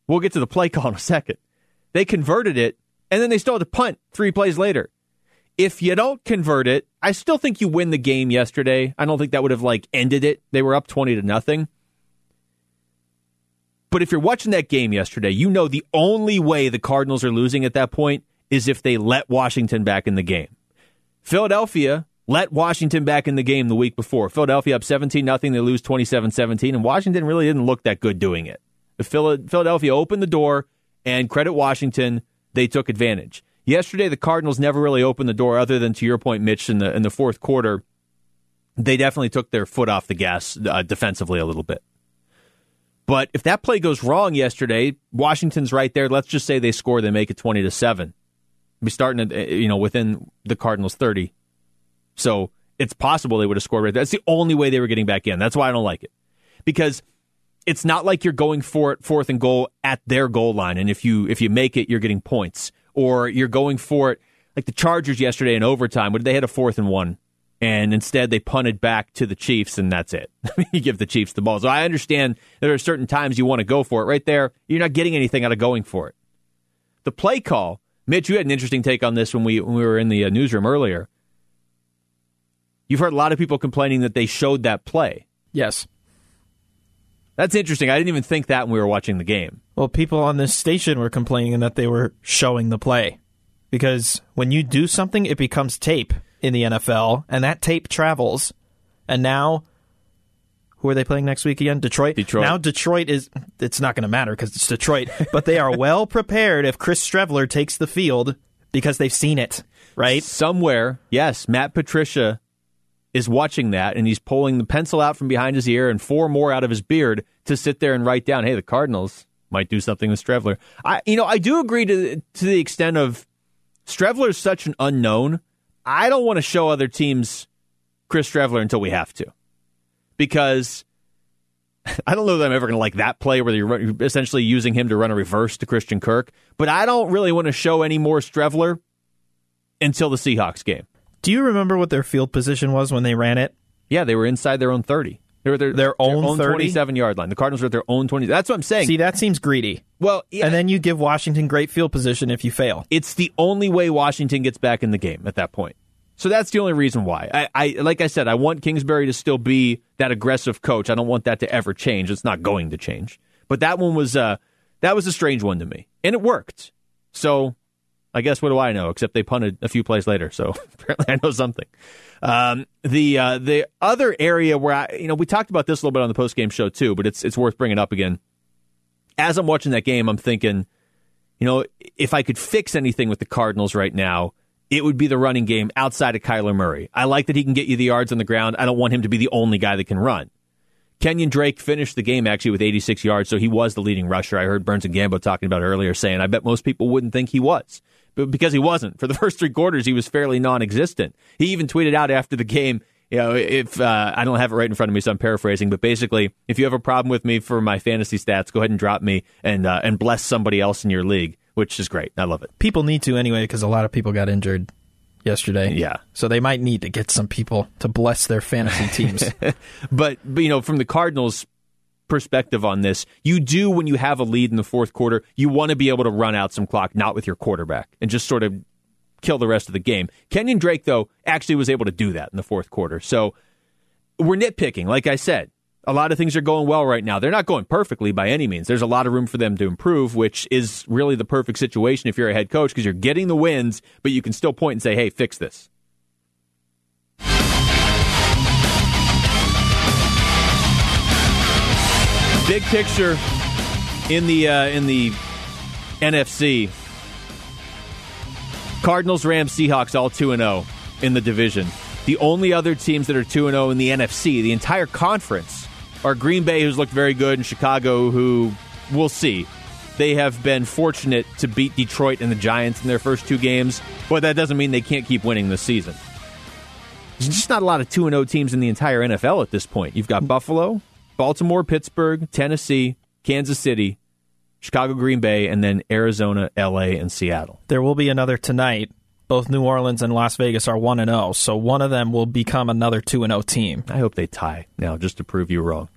[0.07, 1.37] We'll get to the play call in a second.
[1.93, 2.77] They converted it,
[3.09, 4.89] and then they still had to punt three plays later.
[5.57, 8.93] If you don't convert it, I still think you win the game yesterday.
[8.97, 10.41] I don't think that would have like ended it.
[10.51, 11.67] They were up twenty to nothing.
[13.89, 17.31] But if you're watching that game yesterday, you know the only way the Cardinals are
[17.31, 20.55] losing at that point is if they let Washington back in the game.
[21.23, 24.29] Philadelphia let Washington back in the game the week before.
[24.29, 28.45] Philadelphia up 17 nothing, they lose 27-17 and Washington really didn't look that good doing
[28.45, 28.61] it.
[29.01, 30.67] Philadelphia opened the door
[31.05, 32.21] and credit Washington,
[32.53, 33.43] they took advantage.
[33.65, 36.79] Yesterday the Cardinals never really opened the door other than to your point Mitch in
[36.79, 37.83] the in the fourth quarter.
[38.75, 41.81] They definitely took their foot off the gas uh, defensively a little bit.
[43.07, 46.09] But if that play goes wrong yesterday, Washington's right there.
[46.09, 48.13] Let's just say they score, they make it twenty to seven.
[48.83, 51.33] Be starting at uh, you know within the Cardinals thirty,
[52.15, 54.01] so it's possible they would have scored right there.
[54.01, 55.39] That's the only way they were getting back in.
[55.39, 56.11] That's why I don't like it
[56.63, 57.01] because
[57.65, 60.89] it's not like you're going for it fourth and goal at their goal line, and
[60.89, 64.21] if you if you make it, you're getting points, or you're going for it
[64.55, 66.11] like the Chargers yesterday in overtime.
[66.11, 67.17] But they had a fourth and one
[67.59, 70.31] and instead they punted back to the Chiefs, and that's it.
[70.71, 71.59] you give the Chiefs the ball.
[71.59, 74.05] So I understand there are certain times you want to go for it.
[74.05, 76.15] Right there, you're not getting anything out of going for it.
[77.03, 79.85] The play call, Mitch, you had an interesting take on this when we when we
[79.85, 81.09] were in the uh, newsroom earlier.
[82.87, 85.25] You've heard a lot of people complaining that they showed that play.
[85.51, 85.87] Yes.
[87.35, 87.89] That's interesting.
[87.89, 89.61] I didn't even think that when we were watching the game.
[89.75, 93.19] Well, people on this station were complaining that they were showing the play.
[93.69, 98.53] Because when you do something, it becomes tape in the NFL, and that tape travels.
[99.07, 99.63] And now,
[100.77, 101.79] who are they playing next week again?
[101.79, 102.15] Detroit.
[102.15, 102.43] Detroit.
[102.43, 103.29] Now Detroit is.
[103.59, 107.07] It's not going to matter because it's Detroit, but they are well prepared if Chris
[107.07, 108.35] Streveler takes the field
[108.71, 109.63] because they've seen it,
[109.95, 110.23] right?
[110.23, 112.39] Somewhere, yes, Matt Patricia
[113.13, 116.29] is watching that, and he's pulling the pencil out from behind his ear and four
[116.29, 119.69] more out of his beard to sit there and write down, "Hey, the Cardinals might
[119.69, 123.25] do something with Streveler." I, you know, I do agree to to the extent of
[123.87, 125.39] Streveler is such an unknown.
[125.87, 127.47] I don't want to show other teams
[128.09, 129.31] Chris Streveler until we have to,
[130.17, 130.83] because
[132.07, 134.73] I don't know that I'm ever going to like that play where you're essentially using
[134.73, 136.31] him to run a reverse to Christian Kirk.
[136.57, 138.79] But I don't really want to show any more Streveler
[139.79, 140.87] until the Seahawks game.
[141.21, 143.55] Do you remember what their field position was when they ran it?
[143.89, 145.19] Yeah, they were inside their own 30.
[145.47, 146.53] They were their, Their own 30?
[146.55, 147.29] 27 yard line.
[147.29, 148.25] The Cardinals were at their own 20.
[148.25, 148.87] That's what I'm saying.
[148.87, 149.85] See, that seems greedy.
[149.99, 152.85] well, yeah, And then you give Washington great field position if you fail.
[152.89, 155.77] it's the only way Washington gets back in the game at that point.
[156.17, 157.29] So that's the only reason why.
[157.33, 160.89] I, I like I said, I want Kingsbury to still be that aggressive coach.
[160.89, 162.11] I don't want that to ever change.
[162.11, 163.19] It's not going to change.
[163.47, 164.37] But that one was uh
[164.81, 165.87] that was a strange one to me.
[166.03, 166.71] And it worked.
[167.13, 167.55] So
[168.17, 168.89] I guess what do I know?
[168.89, 171.67] Except they punted a few plays later, so apparently I know something.
[172.21, 175.85] Um, the uh, the other area where I, you know, we talked about this a
[175.85, 178.19] little bit on the post game show too, but it's it's worth bringing up again.
[179.17, 180.65] As I'm watching that game, I'm thinking,
[181.39, 181.63] you know,
[181.95, 184.33] if I could fix anything with the Cardinals right now,
[184.69, 186.89] it would be the running game outside of Kyler Murray.
[186.93, 188.55] I like that he can get you the yards on the ground.
[188.59, 190.29] I don't want him to be the only guy that can run.
[190.99, 194.37] Kenyon Drake finished the game actually with 86 yards, so he was the leading rusher.
[194.37, 197.29] I heard Burns and Gambo talking about earlier, saying, I bet most people wouldn't think
[197.29, 197.81] he was.
[198.17, 198.99] But because he wasn't.
[198.99, 201.15] For the first three quarters, he was fairly non existent.
[201.37, 204.55] He even tweeted out after the game, you know, if uh, I don't have it
[204.55, 207.09] right in front of me, so I'm paraphrasing, but basically, if you have a problem
[207.09, 210.23] with me for my fantasy stats, go ahead and drop me and uh, and bless
[210.23, 212.11] somebody else in your league, which is great.
[212.17, 212.49] I love it.
[212.59, 214.71] People need to anyway because a lot of people got injured
[215.23, 215.73] yesterday.
[215.73, 215.97] Yeah.
[216.13, 219.23] So they might need to get some people to bless their fantasy teams.
[219.91, 221.45] But, but you know, from the Cardinals,
[222.07, 223.05] perspective on this.
[223.23, 225.89] You do when you have a lead in the fourth quarter, you want to be
[225.89, 228.63] able to run out some clock, not with your quarterback, and just sort of
[229.21, 230.09] kill the rest of the game.
[230.29, 232.99] Kenyon Drake, though, actually was able to do that in the fourth quarter.
[232.99, 233.33] So
[234.19, 235.51] we're nitpicking, like I said.
[235.85, 237.17] A lot of things are going well right now.
[237.17, 238.67] They're not going perfectly by any means.
[238.67, 242.09] There's a lot of room for them to improve, which is really the perfect situation
[242.09, 244.73] if you're a head coach because you're getting the wins, but you can still point
[244.73, 245.69] and say, hey, fix this.
[252.47, 253.17] Big picture
[254.09, 255.11] in the uh, in the
[255.99, 256.69] NFC.
[258.81, 260.65] Cardinals, Rams, Seahawks all 2 and 0
[261.01, 261.67] in the division.
[262.05, 265.67] The only other teams that are 2 and 0 in the NFC, the entire conference,
[266.05, 268.53] are Green Bay, who's looked very good, and Chicago, who
[268.93, 269.45] we'll see.
[269.97, 273.81] They have been fortunate to beat Detroit and the Giants in their first two games,
[274.07, 275.95] but that doesn't mean they can't keep winning this season.
[277.17, 279.65] There's just not a lot of 2 0 teams in the entire NFL at this
[279.65, 279.97] point.
[279.97, 280.81] You've got Buffalo,
[281.17, 283.97] Baltimore, Pittsburgh, Tennessee, Kansas City,
[284.59, 287.59] Chicago, Green Bay, and then Arizona, LA, and Seattle.
[287.67, 288.91] There will be another tonight.
[289.27, 292.25] Both New Orleans and Las Vegas are 1 and 0, so one of them will
[292.25, 293.83] become another 2 and 0 team.
[293.89, 295.89] I hope they tie now just to prove you wrong.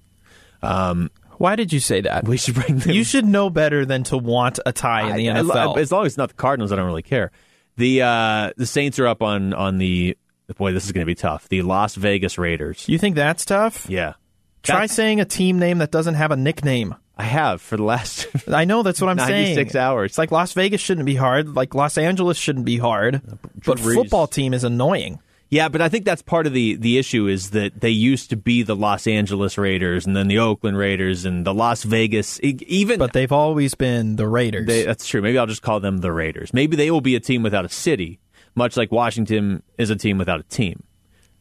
[0.63, 2.27] Um, Why did you say that?
[2.27, 2.91] We should bring them.
[2.91, 5.77] You should know better than to want a tie in the I, NFL.
[5.77, 7.31] I, as long as it's not the Cardinals, I don't really care.
[7.77, 10.17] The uh, the Saints are up on on the
[10.57, 10.73] boy.
[10.73, 11.49] This is going to be tough.
[11.49, 12.89] The Las Vegas Raiders.
[12.89, 13.89] You think that's tough?
[13.89, 14.15] Yeah.
[14.63, 16.95] Try that's, saying a team name that doesn't have a nickname.
[17.17, 18.27] I have for the last.
[18.49, 19.55] I know that's what I'm 96 saying.
[19.55, 20.13] Six hours.
[20.13, 21.55] It's like Las Vegas shouldn't be hard.
[21.55, 23.17] Like Los Angeles shouldn't be hard.
[23.17, 25.21] Uh, but football team is annoying.
[25.51, 28.37] Yeah, but I think that's part of the the issue is that they used to
[28.37, 32.99] be the Los Angeles Raiders and then the Oakland Raiders and the Las Vegas even.
[32.99, 34.67] But they've always been the Raiders.
[34.67, 35.21] They, that's true.
[35.21, 36.55] Maybe I'll just call them the Raiders.
[36.55, 38.21] Maybe they will be a team without a city,
[38.55, 40.85] much like Washington is a team without a team.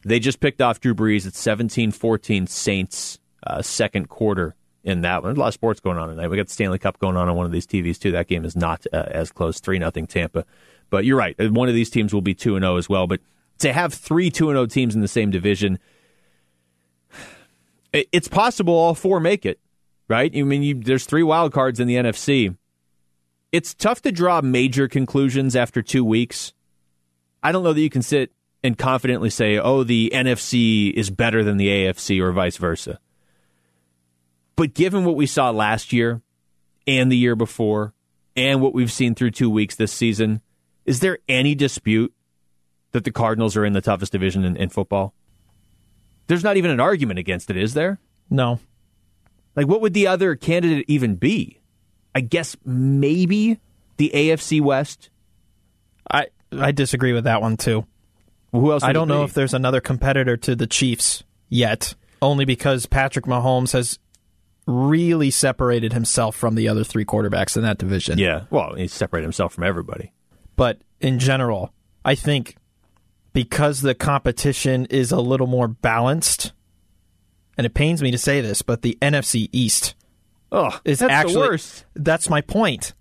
[0.03, 5.29] They just picked off Drew Brees at 17-14 Saints uh, second quarter in that one.
[5.29, 6.27] There's a lot of sports going on tonight.
[6.29, 8.11] We got the Stanley Cup going on on one of these TVs too.
[8.11, 10.45] That game is not uh, as close, three nothing Tampa.
[10.89, 11.35] But you're right.
[11.51, 13.07] One of these teams will be two and zero oh as well.
[13.07, 13.21] But
[13.59, 15.79] to have three two and zero oh teams in the same division,
[17.93, 19.59] it's possible all four make it.
[20.07, 20.35] Right?
[20.35, 22.55] I mean, you, there's three wild cards in the NFC.
[23.51, 26.53] It's tough to draw major conclusions after two weeks.
[27.43, 28.31] I don't know that you can sit
[28.63, 32.99] and confidently say, "Oh, the NFC is better than the AFC" or vice versa
[34.59, 36.21] but given what we saw last year
[36.85, 37.93] and the year before
[38.35, 40.41] and what we've seen through two weeks this season,
[40.83, 42.13] is there any dispute
[42.91, 45.13] that the Cardinals are in the toughest division in, in football?
[46.27, 48.01] There's not even an argument against it, is there?
[48.29, 48.59] No.
[49.55, 51.61] Like, what would the other candidate even be?
[52.13, 53.61] I guess maybe
[53.95, 55.09] the AFC West.
[56.11, 57.85] I I disagree with that one too.
[58.51, 58.83] Well, who else?
[58.83, 63.73] I don't know if there's another competitor to the Chiefs yet, only because Patrick Mahomes
[63.73, 63.99] has
[64.65, 68.17] really separated himself from the other three quarterbacks in that division.
[68.17, 70.13] Yeah, well, he separated himself from everybody.
[70.55, 72.55] But in general, I think
[73.33, 76.53] because the competition is a little more balanced,
[77.57, 79.95] and it pains me to say this, but the NFC East
[80.51, 81.85] oh, is actually the worst.
[81.95, 82.93] That's my point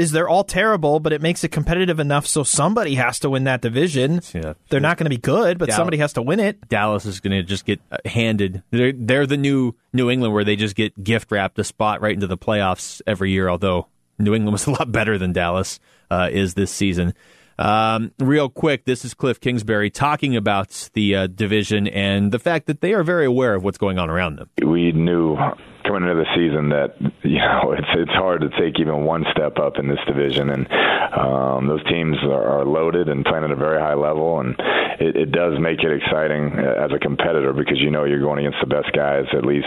[0.00, 3.44] is they're all terrible, but it makes it competitive enough so somebody has to win
[3.44, 4.20] that division.
[4.32, 4.54] Yeah.
[4.70, 6.68] They're not going to be good, but Dallas, somebody has to win it.
[6.68, 8.62] Dallas is going to just get uh, handed.
[8.70, 12.14] They're, they're the new New England where they just get gift wrapped a spot right
[12.14, 15.78] into the playoffs every year, although New England was a lot better than Dallas
[16.10, 17.14] uh, is this season.
[17.60, 22.66] Um, real quick, this is Cliff Kingsbury talking about the uh, division and the fact
[22.68, 24.48] that they are very aware of what's going on around them.
[24.66, 25.36] We knew
[25.84, 29.58] coming into the season that you know it's it's hard to take even one step
[29.58, 30.66] up in this division, and
[31.12, 34.54] um, those teams are, loaded and playing at a very high level, and
[35.00, 38.58] it, it does make it exciting as a competitor because you know you're going against
[38.60, 39.66] the best guys at least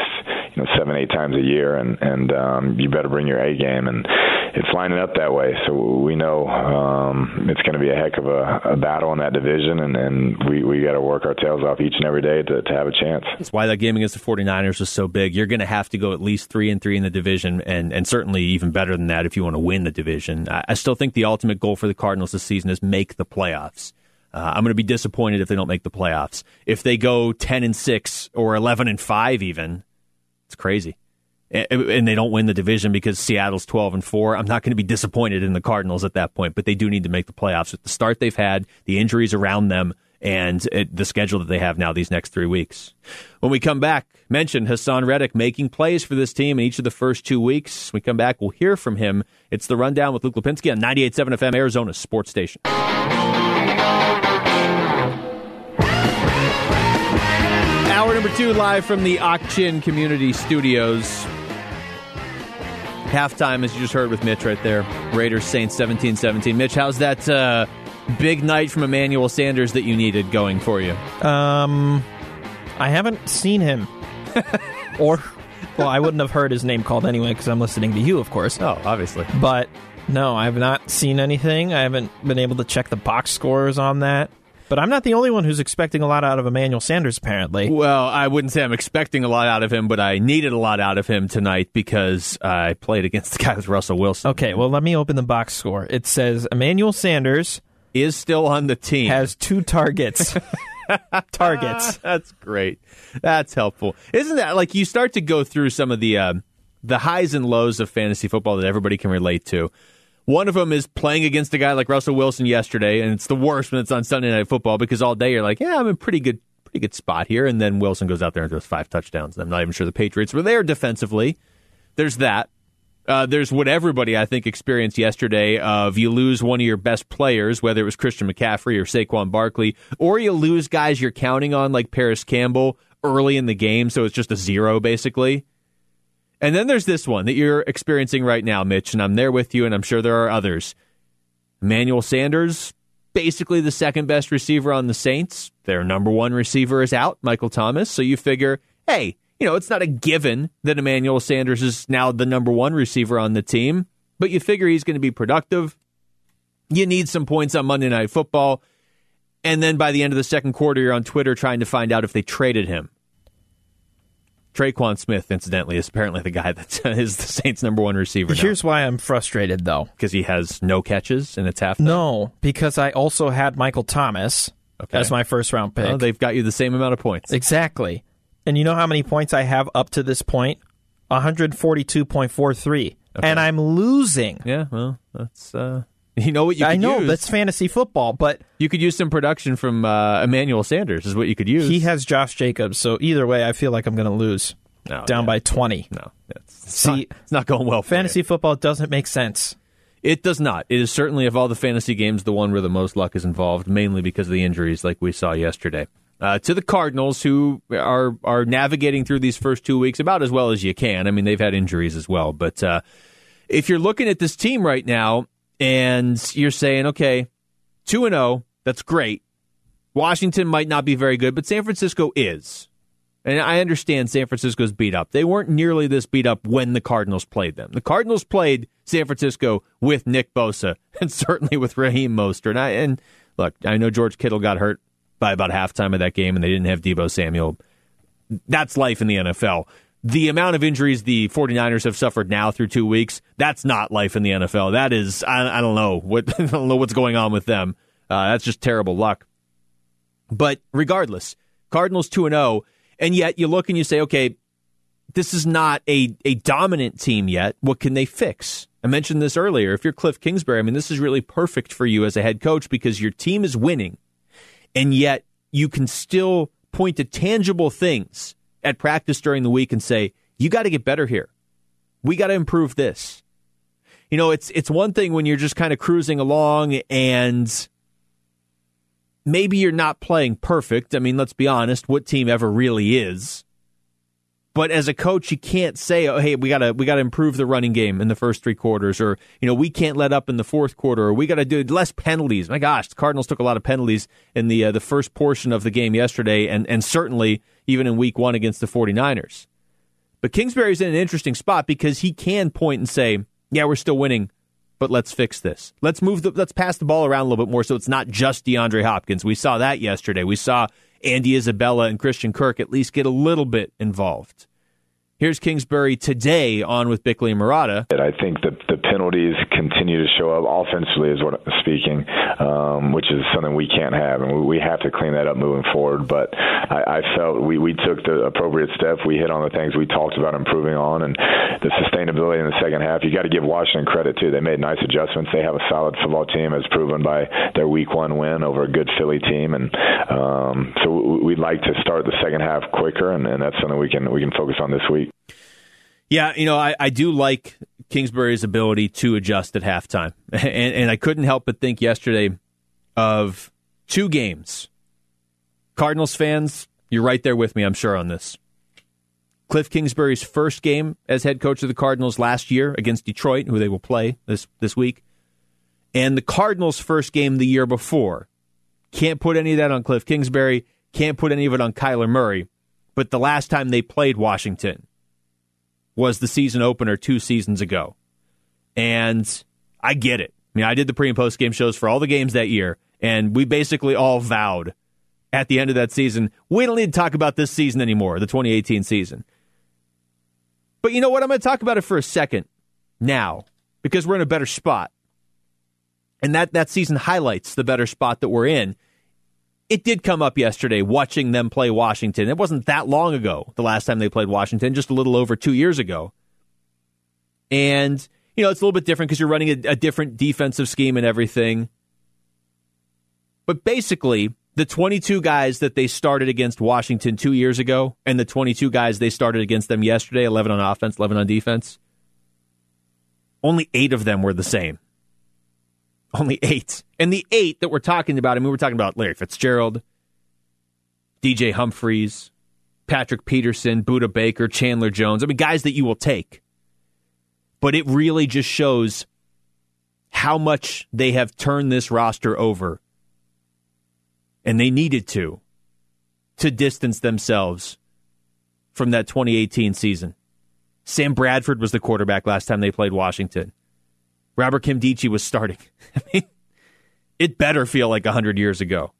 [0.55, 3.57] you know seven eight times a year, and and um, you better bring your A
[3.57, 4.07] game, and
[4.55, 5.53] it's lining up that way.
[5.65, 9.19] So we know um, it's going to be a heck of a, a battle in
[9.19, 12.21] that division, and, and we we got to work our tails off each and every
[12.21, 13.25] day to, to have a chance.
[13.37, 15.33] That's why that game against the 49ers was so big.
[15.33, 17.91] You're going to have to go at least three and three in the division, and
[17.91, 20.47] and certainly even better than that if you want to win the division.
[20.49, 23.25] I, I still think the ultimate goal for the Cardinals this season is make the
[23.25, 23.93] playoffs.
[24.33, 26.43] Uh, I'm going to be disappointed if they don't make the playoffs.
[26.65, 29.83] If they go 10 and 6 or 11 and 5 even,
[30.47, 30.97] it's crazy.
[31.53, 34.35] And they don't win the division because Seattle's 12 and 4.
[34.35, 36.89] I'm not going to be disappointed in the Cardinals at that point, but they do
[36.89, 40.67] need to make the playoffs with the start they've had, the injuries around them, and
[40.71, 42.95] it, the schedule that they have now these next three weeks.
[43.41, 46.85] When we come back, mention Haason Reddick making plays for this team in each of
[46.85, 47.93] the first two weeks.
[47.93, 49.23] When we come back, we'll hear from him.
[49.51, 52.61] It's the rundown with Luke Lapinski on 98.7 FM, Arizona Sports Station.
[57.91, 61.27] Hour number two, live from the Ak-Chin Community Studios.
[63.13, 64.81] Halftime, as you just heard with Mitch right there.
[65.13, 66.57] Raiders Saints 17 17.
[66.57, 67.67] Mitch, how's that uh,
[68.17, 70.93] big night from Emmanuel Sanders that you needed going for you?
[71.21, 72.03] Um,
[72.79, 73.87] I haven't seen him.
[74.99, 75.21] or,
[75.77, 78.31] well, I wouldn't have heard his name called anyway because I'm listening to you, of
[78.31, 78.59] course.
[78.59, 79.27] Oh, obviously.
[79.39, 79.69] But
[80.07, 81.71] no, I have not seen anything.
[81.71, 84.31] I haven't been able to check the box scores on that.
[84.69, 87.69] But I'm not the only one who's expecting a lot out of Emmanuel Sanders, apparently.
[87.69, 90.57] Well, I wouldn't say I'm expecting a lot out of him, but I needed a
[90.57, 94.31] lot out of him tonight because I played against the guy with Russell Wilson.
[94.31, 95.85] Okay, well, let me open the box score.
[95.89, 97.61] It says Emmanuel Sanders
[97.93, 99.07] Is still on the team.
[99.09, 100.35] has two targets.
[101.31, 101.97] targets.
[102.03, 102.79] That's great.
[103.21, 103.95] That's helpful.
[104.13, 106.33] Isn't that like you start to go through some of the uh,
[106.83, 109.71] the highs and lows of fantasy football that everybody can relate to?
[110.25, 113.35] One of them is playing against a guy like Russell Wilson yesterday, and it's the
[113.35, 115.97] worst when it's on Sunday Night Football because all day you're like, yeah, I'm in
[115.97, 118.89] pretty good, pretty good spot here, and then Wilson goes out there and throws five
[118.89, 119.35] touchdowns.
[119.35, 121.37] And I'm not even sure the Patriots were there defensively.
[121.95, 122.49] There's that.
[123.05, 127.09] Uh, there's what everybody I think experienced yesterday of you lose one of your best
[127.09, 131.53] players, whether it was Christian McCaffrey or Saquon Barkley, or you lose guys you're counting
[131.53, 135.43] on like Parris Campbell early in the game, so it's just a zero basically.
[136.41, 139.55] And then there's this one that you're experiencing right now, Mitch, and I'm there with
[139.55, 140.75] you, and I'm sure there are others.
[141.61, 142.73] Emmanuel Sanders,
[143.13, 145.51] basically the second best receiver on the Saints.
[145.63, 147.89] Their number one receiver is out, Michael Thomas.
[147.89, 152.11] So you figure, hey, you know, it's not a given that Emmanuel Sanders is now
[152.11, 153.87] the number one receiver on the team,
[154.19, 155.77] but you figure he's going to be productive.
[156.69, 158.61] You need some points on Monday Night Football.
[159.43, 161.91] And then by the end of the second quarter, you're on Twitter trying to find
[161.91, 162.89] out if they traded him.
[164.53, 168.41] Tre'Quan Smith, incidentally, is apparently the guy that is the Saints' number one receiver now
[168.41, 169.85] Here's why I'm frustrated, though.
[169.95, 171.79] because he has no catches and it's half.
[171.79, 174.51] No, because I also had Michael Thomas
[174.81, 174.97] Okay.
[174.97, 175.85] as my first round pick.
[175.85, 177.31] Well, they've got you the same amount of points.
[177.31, 178.03] Exactly.
[178.45, 180.59] And you know how many points I have up to this point?
[181.09, 182.95] 142.43.
[183.21, 184.39] And I'm losing.
[184.43, 185.83] Yeah, well, that's uh,
[186.15, 186.65] you know what you.
[186.65, 187.07] I know use?
[187.07, 191.05] that's fantasy football, but you could use some production from uh, Emmanuel Sanders.
[191.05, 191.67] Is what you could use.
[191.67, 192.77] he has Josh Jacobs.
[192.77, 194.55] So either way, I feel like I'm going to lose.
[194.89, 195.27] No, down yeah.
[195.27, 195.87] by 20.
[195.91, 196.11] no.
[196.27, 197.83] It's, See, not, it's not going well.
[197.83, 198.23] For Fantasy you.
[198.25, 199.55] football doesn't make sense.
[200.01, 200.65] It does not.
[200.67, 203.23] It is certainly of all the fantasy games the one where the most luck is
[203.23, 205.87] involved, mainly because of the injuries, like we saw yesterday.
[206.19, 210.31] Uh, to the Cardinals, who are are navigating through these first two weeks about as
[210.31, 211.07] well as you can.
[211.07, 212.81] I mean, they've had injuries as well, but uh,
[213.47, 215.27] if you're looking at this team right now
[215.59, 217.27] and you're saying, okay,
[217.85, 219.23] two and zero, that's great.
[219.93, 222.67] Washington might not be very good, but San Francisco is.
[223.25, 225.11] And I understand San Francisco's beat up.
[225.11, 227.71] They weren't nearly this beat up when the Cardinals played them.
[227.71, 232.51] The Cardinals played San Francisco with Nick Bosa and certainly with Raheem Mostert.
[232.51, 233.01] And, I, and
[233.37, 234.81] look, I know George Kittle got hurt
[235.19, 237.57] by about halftime of that game, and they didn't have Deebo Samuel.
[238.47, 239.67] That's life in the NFL.
[240.05, 244.17] The amount of injuries the 49ers have suffered now through two weeks, that's not life
[244.17, 244.73] in the NFL.
[244.73, 247.75] That is, I, I don't know what I don't know what's going on with them.
[248.09, 249.25] Uh, that's just terrible luck.
[250.29, 251.35] But regardless,
[251.69, 252.63] Cardinals 2 and 0,
[252.99, 254.35] and yet you look and you say, okay,
[255.13, 257.55] this is not a, a dominant team yet.
[257.61, 258.67] What can they fix?
[258.83, 259.73] I mentioned this earlier.
[259.73, 262.41] If you're Cliff Kingsbury, I mean, this is really perfect for you as a head
[262.41, 263.97] coach because your team is winning,
[264.75, 269.81] and yet you can still point to tangible things at practice during the week and
[269.81, 271.29] say, you got to get better here.
[272.03, 273.23] We got to improve this.
[274.09, 277.67] You know, it's it's one thing when you're just kind of cruising along and
[279.25, 280.93] maybe you're not playing perfect.
[280.93, 283.43] I mean, let's be honest, what team ever really is?
[284.55, 287.45] But as a coach, you can't say, "Oh, hey, we gotta we gotta improve the
[287.47, 290.37] running game in the first three quarters," or you know, we can't let up in
[290.37, 292.49] the fourth quarter, or we got to do less penalties.
[292.49, 295.51] My gosh, the Cardinals took a lot of penalties in the uh, the first portion
[295.51, 299.47] of the game yesterday, and and certainly even in Week One against the 49ers.
[300.21, 303.19] But Kingsbury's in an interesting spot because he can point and say,
[303.51, 304.29] "Yeah, we're still winning,
[304.79, 305.73] but let's fix this.
[305.81, 308.07] Let's move the let's pass the ball around a little bit more so it's not
[308.07, 309.23] just DeAndre Hopkins.
[309.23, 310.23] We saw that yesterday.
[310.23, 310.67] We saw
[311.03, 314.47] Andy Isabella and Christian Kirk at least get a little bit involved.
[315.17, 317.85] Here's Kingsbury today on with Bickley and Marotta.
[317.91, 322.05] And I think that the penalties continue to show up offensively, is what I'm speaking,
[322.37, 325.35] um, which is something we can't have, and we, we have to clean that up
[325.35, 326.07] moving forward.
[326.07, 329.01] But I, I felt we, we took the appropriate step.
[329.01, 332.59] We hit on the things we talked about improving on, and the sustainability in the
[332.61, 333.01] second half.
[333.01, 334.29] You got to give Washington credit too.
[334.29, 335.31] They made nice adjustments.
[335.33, 337.25] They have a solid football team, as proven by
[337.55, 339.73] their Week One win over a good Philly team, and
[340.09, 343.89] um, so we'd like to start the second half quicker, and, and that's something we
[343.89, 345.09] can we can focus on this week.
[346.09, 347.57] Yeah, you know, I, I do like
[347.93, 350.13] Kingsbury's ability to adjust at halftime.
[350.33, 352.35] And, and I couldn't help but think yesterday
[352.97, 353.51] of
[353.87, 354.67] two games.
[355.75, 358.35] Cardinals fans, you're right there with me, I'm sure, on this.
[359.47, 363.59] Cliff Kingsbury's first game as head coach of the Cardinals last year against Detroit, who
[363.59, 365.03] they will play this this week,
[365.93, 368.27] and the Cardinals' first game the year before.
[368.91, 370.65] Can't put any of that on Cliff Kingsbury.
[370.93, 372.47] Can't put any of it on Kyler Murray.
[372.95, 374.87] But the last time they played Washington
[375.95, 377.95] was the season opener two seasons ago.
[378.75, 379.43] And
[379.81, 380.33] I get it.
[380.55, 382.49] I mean, I did the pre and post game shows for all the games that
[382.49, 384.73] year, and we basically all vowed
[385.33, 388.19] at the end of that season, we don't need to talk about this season anymore,
[388.19, 389.25] the 2018 season.
[390.83, 391.23] But you know what?
[391.23, 392.45] I'm going to talk about it for a second
[392.99, 393.45] now
[393.81, 394.91] because we're in a better spot.
[396.21, 398.75] And that, that season highlights the better spot that we're in.
[399.69, 402.29] It did come up yesterday watching them play Washington.
[402.29, 405.35] It wasn't that long ago, the last time they played Washington, just a little over
[405.35, 406.13] two years ago.
[407.49, 408.05] And,
[408.35, 410.97] you know, it's a little bit different because you're running a, a different defensive scheme
[410.97, 411.69] and everything.
[413.45, 418.25] But basically, the 22 guys that they started against Washington two years ago and the
[418.25, 421.79] 22 guys they started against them yesterday 11 on offense, 11 on defense
[423.43, 424.79] only eight of them were the same.
[426.13, 426.83] Only eight.
[426.99, 429.81] And the eight that we're talking about, I mean, we're talking about Larry Fitzgerald,
[431.21, 432.31] DJ Humphries,
[432.87, 435.23] Patrick Peterson, Budda Baker, Chandler Jones.
[435.23, 436.41] I mean, guys that you will take.
[437.59, 439.07] But it really just shows
[440.09, 442.81] how much they have turned this roster over
[444.45, 445.39] and they needed to
[446.37, 447.77] to distance themselves
[448.73, 450.15] from that 2018 season.
[450.85, 453.53] Sam Bradford was the quarterback last time they played Washington.
[454.35, 455.57] Robert Nkemdiche was starting.
[455.95, 456.23] I mean,
[457.19, 458.93] it better feel like 100 years ago.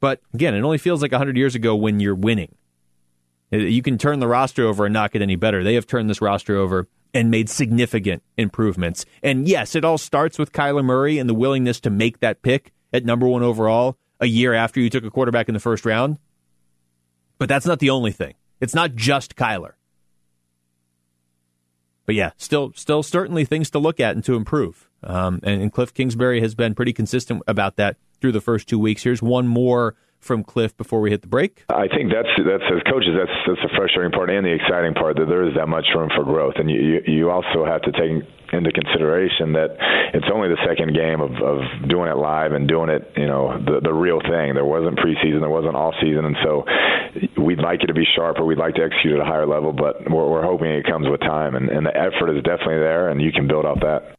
[0.00, 2.54] But again, it only feels like 100 years ago when you're winning.
[3.52, 5.64] Uh, you can turn the roster over and not get any better.
[5.64, 9.06] They have turned this roster over and made significant improvements.
[9.22, 12.72] And yes, it all starts with Kyler Murray and the willingness to make that pick
[12.92, 16.18] at number one overall a year after you took a quarterback in the first round.
[17.38, 18.34] But that's not the only thing.
[18.60, 19.72] It's not just Kyler.
[22.08, 24.88] But yeah, still, still certainly things to look at and to improve.
[25.02, 28.78] Um, and, and Cliff Kingsbury has been pretty consistent about that through the first two
[28.78, 29.02] weeks.
[29.02, 31.64] Here's one more from Cliff before we hit the break?
[31.68, 35.16] I think that's that's as coaches that's that's the frustrating part and the exciting part
[35.16, 38.22] that there is that much room for growth, and you you also have to take
[38.52, 39.76] into consideration that
[40.14, 43.58] it's only the second game of, of doing it live and doing it, you know,
[43.64, 44.54] the the real thing.
[44.54, 46.64] There wasn't preseason, there wasn't off season, and so
[47.36, 48.44] we'd like it to be sharper.
[48.44, 51.20] We'd like to execute at a higher level, but we're, we're hoping it comes with
[51.20, 54.17] time, and, and the effort is definitely there, and you can build off that.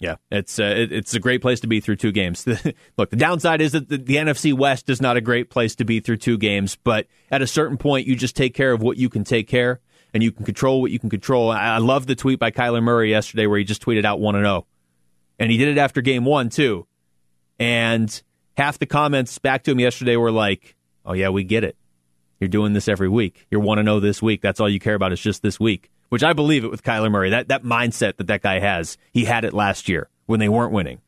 [0.00, 2.46] Yeah, it's uh, it, it's a great place to be through two games.
[2.96, 5.84] Look, the downside is that the, the, NFC West is not a great place to
[5.84, 8.96] be through two games, but at a certain point, you just take care of what
[8.96, 9.78] you can take care,
[10.14, 11.50] and you can control what you can control.
[11.50, 14.36] I, I love the tweet by Kyler Murray yesterday where he just tweeted out one
[14.36, 14.66] and zero, oh.
[15.38, 16.86] and he did it after game one too,
[17.58, 18.22] and
[18.56, 21.76] half the comments back to him yesterday were like, "Oh yeah, we get it.
[22.40, 23.46] You're doing this every week.
[23.50, 24.40] You're one and zero oh this week.
[24.40, 27.10] That's all you care about is just this week." Which I believe it with Kyler
[27.10, 27.30] Murray.
[27.30, 30.72] That that mindset that that guy has, he had it last year when they weren't
[30.72, 31.00] winning.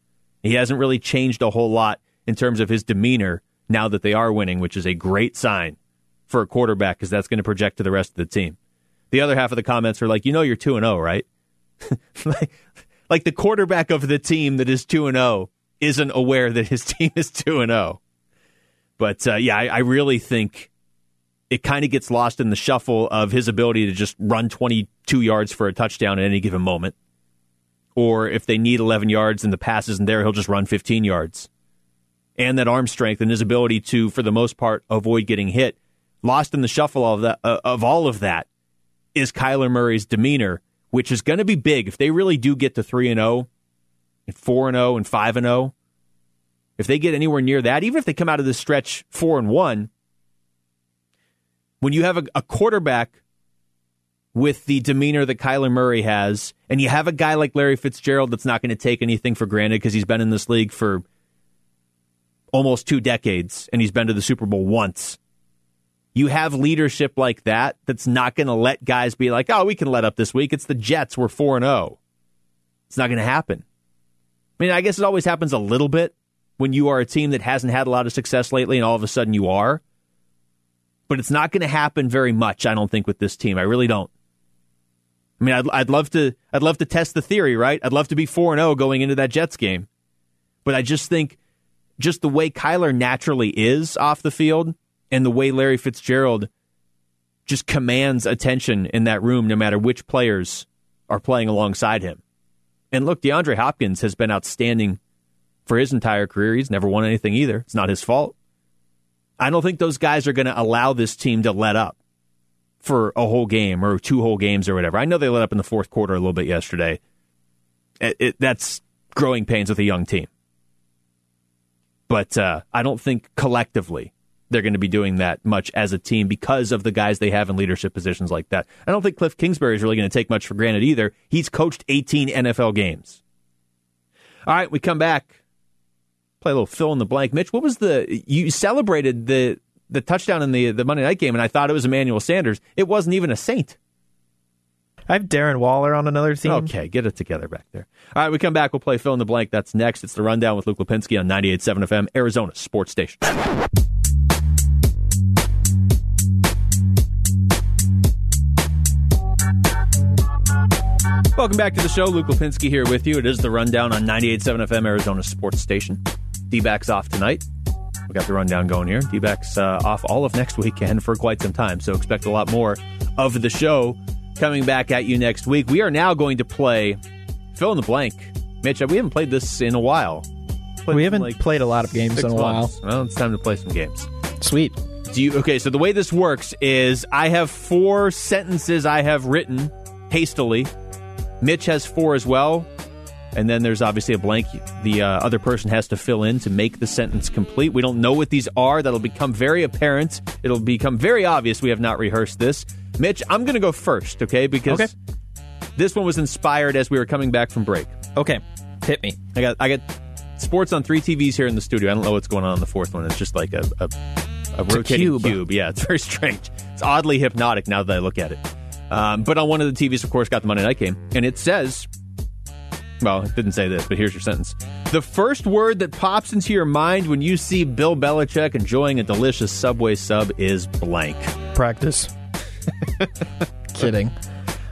[0.42, 4.14] He hasn't really changed a whole lot in terms of his demeanor now that they
[4.14, 5.76] are winning, which is a great sign
[6.26, 8.56] for a quarterback because that's going to project to the rest of the team.
[9.10, 10.98] The other half of the comments are like, you know, you're two and zero, oh,
[10.98, 11.26] right?
[12.24, 12.50] like,
[13.10, 15.50] like the quarterback of the team that is two and zero oh
[15.80, 17.78] isn't aware that his team is two and zero.
[17.78, 18.00] Oh.
[18.98, 20.70] But uh, yeah, I, I really think
[21.52, 25.20] it kind of gets lost in the shuffle of his ability to just run 22
[25.20, 26.94] yards for a touchdown at any given moment.
[27.94, 31.04] Or if they need 11 yards and the pass isn't there, he'll just run 15
[31.04, 31.50] yards.
[32.38, 35.76] And that arm strength and his ability to, for the most part, avoid getting hit.
[36.22, 38.46] Lost in the shuffle of, that, uh, of all of that
[39.14, 42.74] is Kyler Murray's demeanor, which is going to be big if they really do get
[42.76, 43.46] to 3 and 0,
[44.26, 45.74] and 4 and 0, and 5 and 0.
[46.78, 49.38] If they get anywhere near that, even if they come out of this stretch 4
[49.38, 49.90] and 1,
[51.82, 53.22] when you have a, a quarterback
[54.34, 58.30] with the demeanor that Kyler Murray has, and you have a guy like Larry Fitzgerald
[58.30, 61.02] that's not going to take anything for granted because he's been in this league for
[62.52, 65.18] almost two decades and he's been to the Super Bowl once.
[66.14, 69.74] You have leadership like that that's not going to let guys be like, oh, we
[69.74, 70.52] can let up this week.
[70.52, 71.18] It's the Jets.
[71.18, 71.98] We're 4 and 0.
[72.86, 73.64] It's not going to happen.
[74.60, 76.14] I mean, I guess it always happens a little bit
[76.58, 78.94] when you are a team that hasn't had a lot of success lately and all
[78.94, 79.82] of a sudden you are
[81.12, 82.64] but it's not going to happen very much.
[82.64, 83.58] I don't think with this team.
[83.58, 84.10] I really don't.
[85.38, 86.32] I mean, I'd, I'd love to.
[86.54, 87.78] I'd love to test the theory, right?
[87.84, 89.88] I'd love to be four and zero oh going into that Jets game,
[90.64, 91.36] but I just think,
[91.98, 94.74] just the way Kyler naturally is off the field,
[95.10, 96.48] and the way Larry Fitzgerald
[97.44, 100.66] just commands attention in that room, no matter which players
[101.10, 102.22] are playing alongside him.
[102.90, 104.98] And look, DeAndre Hopkins has been outstanding
[105.66, 106.54] for his entire career.
[106.54, 107.58] He's never won anything either.
[107.58, 108.34] It's not his fault.
[109.42, 111.96] I don't think those guys are going to allow this team to let up.
[112.80, 114.98] for a whole game or two whole games or whatever.
[114.98, 116.98] I know they let up in the fourth quarter a little bit yesterday.
[118.00, 118.80] It, it, that's
[119.14, 120.26] growing pains with a young team.
[122.08, 124.12] But uh, I don't think collectively
[124.50, 127.30] they're going to be doing that much as a team because of the guys they
[127.30, 128.66] have in leadership positions like that.
[128.86, 131.14] I don't think Cliff Kingsbury is really going to take much for granted either.
[131.28, 133.22] He's coached 18 NFL games.
[134.46, 135.41] All right, we come back.
[136.42, 137.32] Play a little fill in the blank.
[137.32, 141.36] Mitch, what was the you celebrated the the touchdown in the the Monday night game
[141.36, 142.60] and I thought it was Emmanuel Sanders.
[142.76, 143.78] It wasn't even a Saint.
[145.08, 146.50] I have Darren Waller on another team.
[146.52, 147.86] Okay, get it together back there.
[148.16, 148.72] All right, we come back.
[148.72, 149.50] We'll play fill in the blank.
[149.50, 150.02] That's next.
[150.02, 153.18] It's the rundown with Luke Lapinski on 98.7 FM, Arizona Sports Station.
[161.36, 162.04] Welcome back to the show.
[162.04, 163.18] Luke Lapinski here with you.
[163.18, 166.02] It is the rundown on 98.7 FM, Arizona Sports Station.
[166.52, 167.42] D-backs off tonight.
[168.08, 169.00] We got the rundown going here.
[169.00, 171.80] D-backs uh, off all of next week and for quite some time.
[171.80, 172.76] So expect a lot more
[173.16, 173.96] of the show
[174.36, 175.70] coming back at you next week.
[175.70, 176.98] We are now going to play
[177.54, 178.14] fill in the blank.
[178.62, 180.22] Mitch, we haven't played this in a while.
[180.76, 182.80] Played we haven't like played a lot of games in a months.
[182.82, 182.90] while.
[182.90, 184.06] Well, it's time to play some games.
[184.42, 184.72] Sweet.
[185.14, 185.58] Do you okay?
[185.58, 189.70] So the way this works is I have four sentences I have written
[190.10, 190.66] hastily.
[191.40, 192.66] Mitch has four as well,
[193.34, 194.46] and then there's obviously a blank
[194.82, 197.72] the uh, other person has to fill in to make the sentence complete.
[197.72, 198.82] We don't know what these are.
[198.82, 200.20] That'll become very apparent.
[200.42, 202.66] It'll become very obvious we have not rehearsed this.
[202.98, 204.46] Mitch, I'm going to go first, okay?
[204.46, 204.92] Because okay.
[205.76, 207.86] this one was inspired as we were coming back from break.
[208.16, 208.40] Okay,
[208.84, 209.14] hit me.
[209.34, 209.80] I got I got
[210.36, 211.90] sports on three TVs here in the studio.
[211.90, 213.06] I don't know what's going on on the fourth one.
[213.06, 213.88] It's just like a a,
[214.58, 215.22] a rotating cube.
[215.22, 215.50] cube.
[215.52, 216.50] Yeah, it's very strange.
[216.74, 218.38] It's oddly hypnotic now that I look at it.
[218.90, 221.24] Um, but on one of the TVs, of course, got the Monday night game, and
[221.24, 221.88] it says,
[223.02, 224.54] well, it didn't say this, but here's your sentence.
[224.92, 229.02] The first word that pops into your mind when you see Bill Belichick enjoying a
[229.02, 231.16] delicious Subway sub is blank.
[231.54, 232.08] Practice.
[233.74, 234.10] Kidding.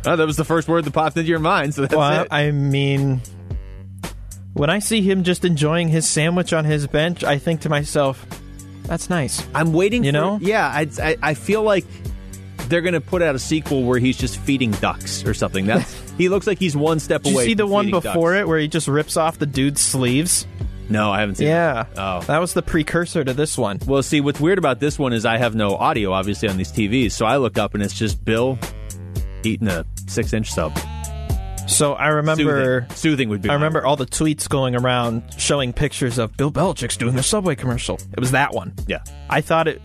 [0.06, 1.74] Oh, that was the first word that popped into your mind.
[1.74, 2.28] So that's well, it.
[2.30, 3.20] I mean,
[4.54, 8.24] when I see him just enjoying his sandwich on his bench, I think to myself,
[8.84, 10.04] "That's nice." I'm waiting.
[10.04, 10.38] You for, know?
[10.40, 11.84] Yeah, I, I, I feel like
[12.68, 15.66] they're going to put out a sequel where he's just feeding ducks or something.
[15.66, 17.44] That's he looks like he's one step Did away.
[17.44, 18.42] You see the one before ducks.
[18.42, 20.46] it where he just rips off the dude's sleeves?
[20.90, 21.46] No, I haven't seen.
[21.46, 21.52] It.
[21.52, 21.98] Yeah, that.
[21.98, 23.78] oh, that was the precursor to this one.
[23.86, 26.72] Well, see, what's weird about this one is I have no audio, obviously, on these
[26.72, 27.12] TVs.
[27.12, 28.58] So I look up and it's just Bill
[29.44, 30.78] eating a six-inch sub.
[31.66, 33.48] So I remember soothing, soothing would be.
[33.48, 37.54] I remember all the tweets going around showing pictures of Bill Belichick's doing a Subway
[37.54, 37.98] commercial.
[38.12, 38.74] It was that one.
[38.86, 39.80] Yeah, I thought it.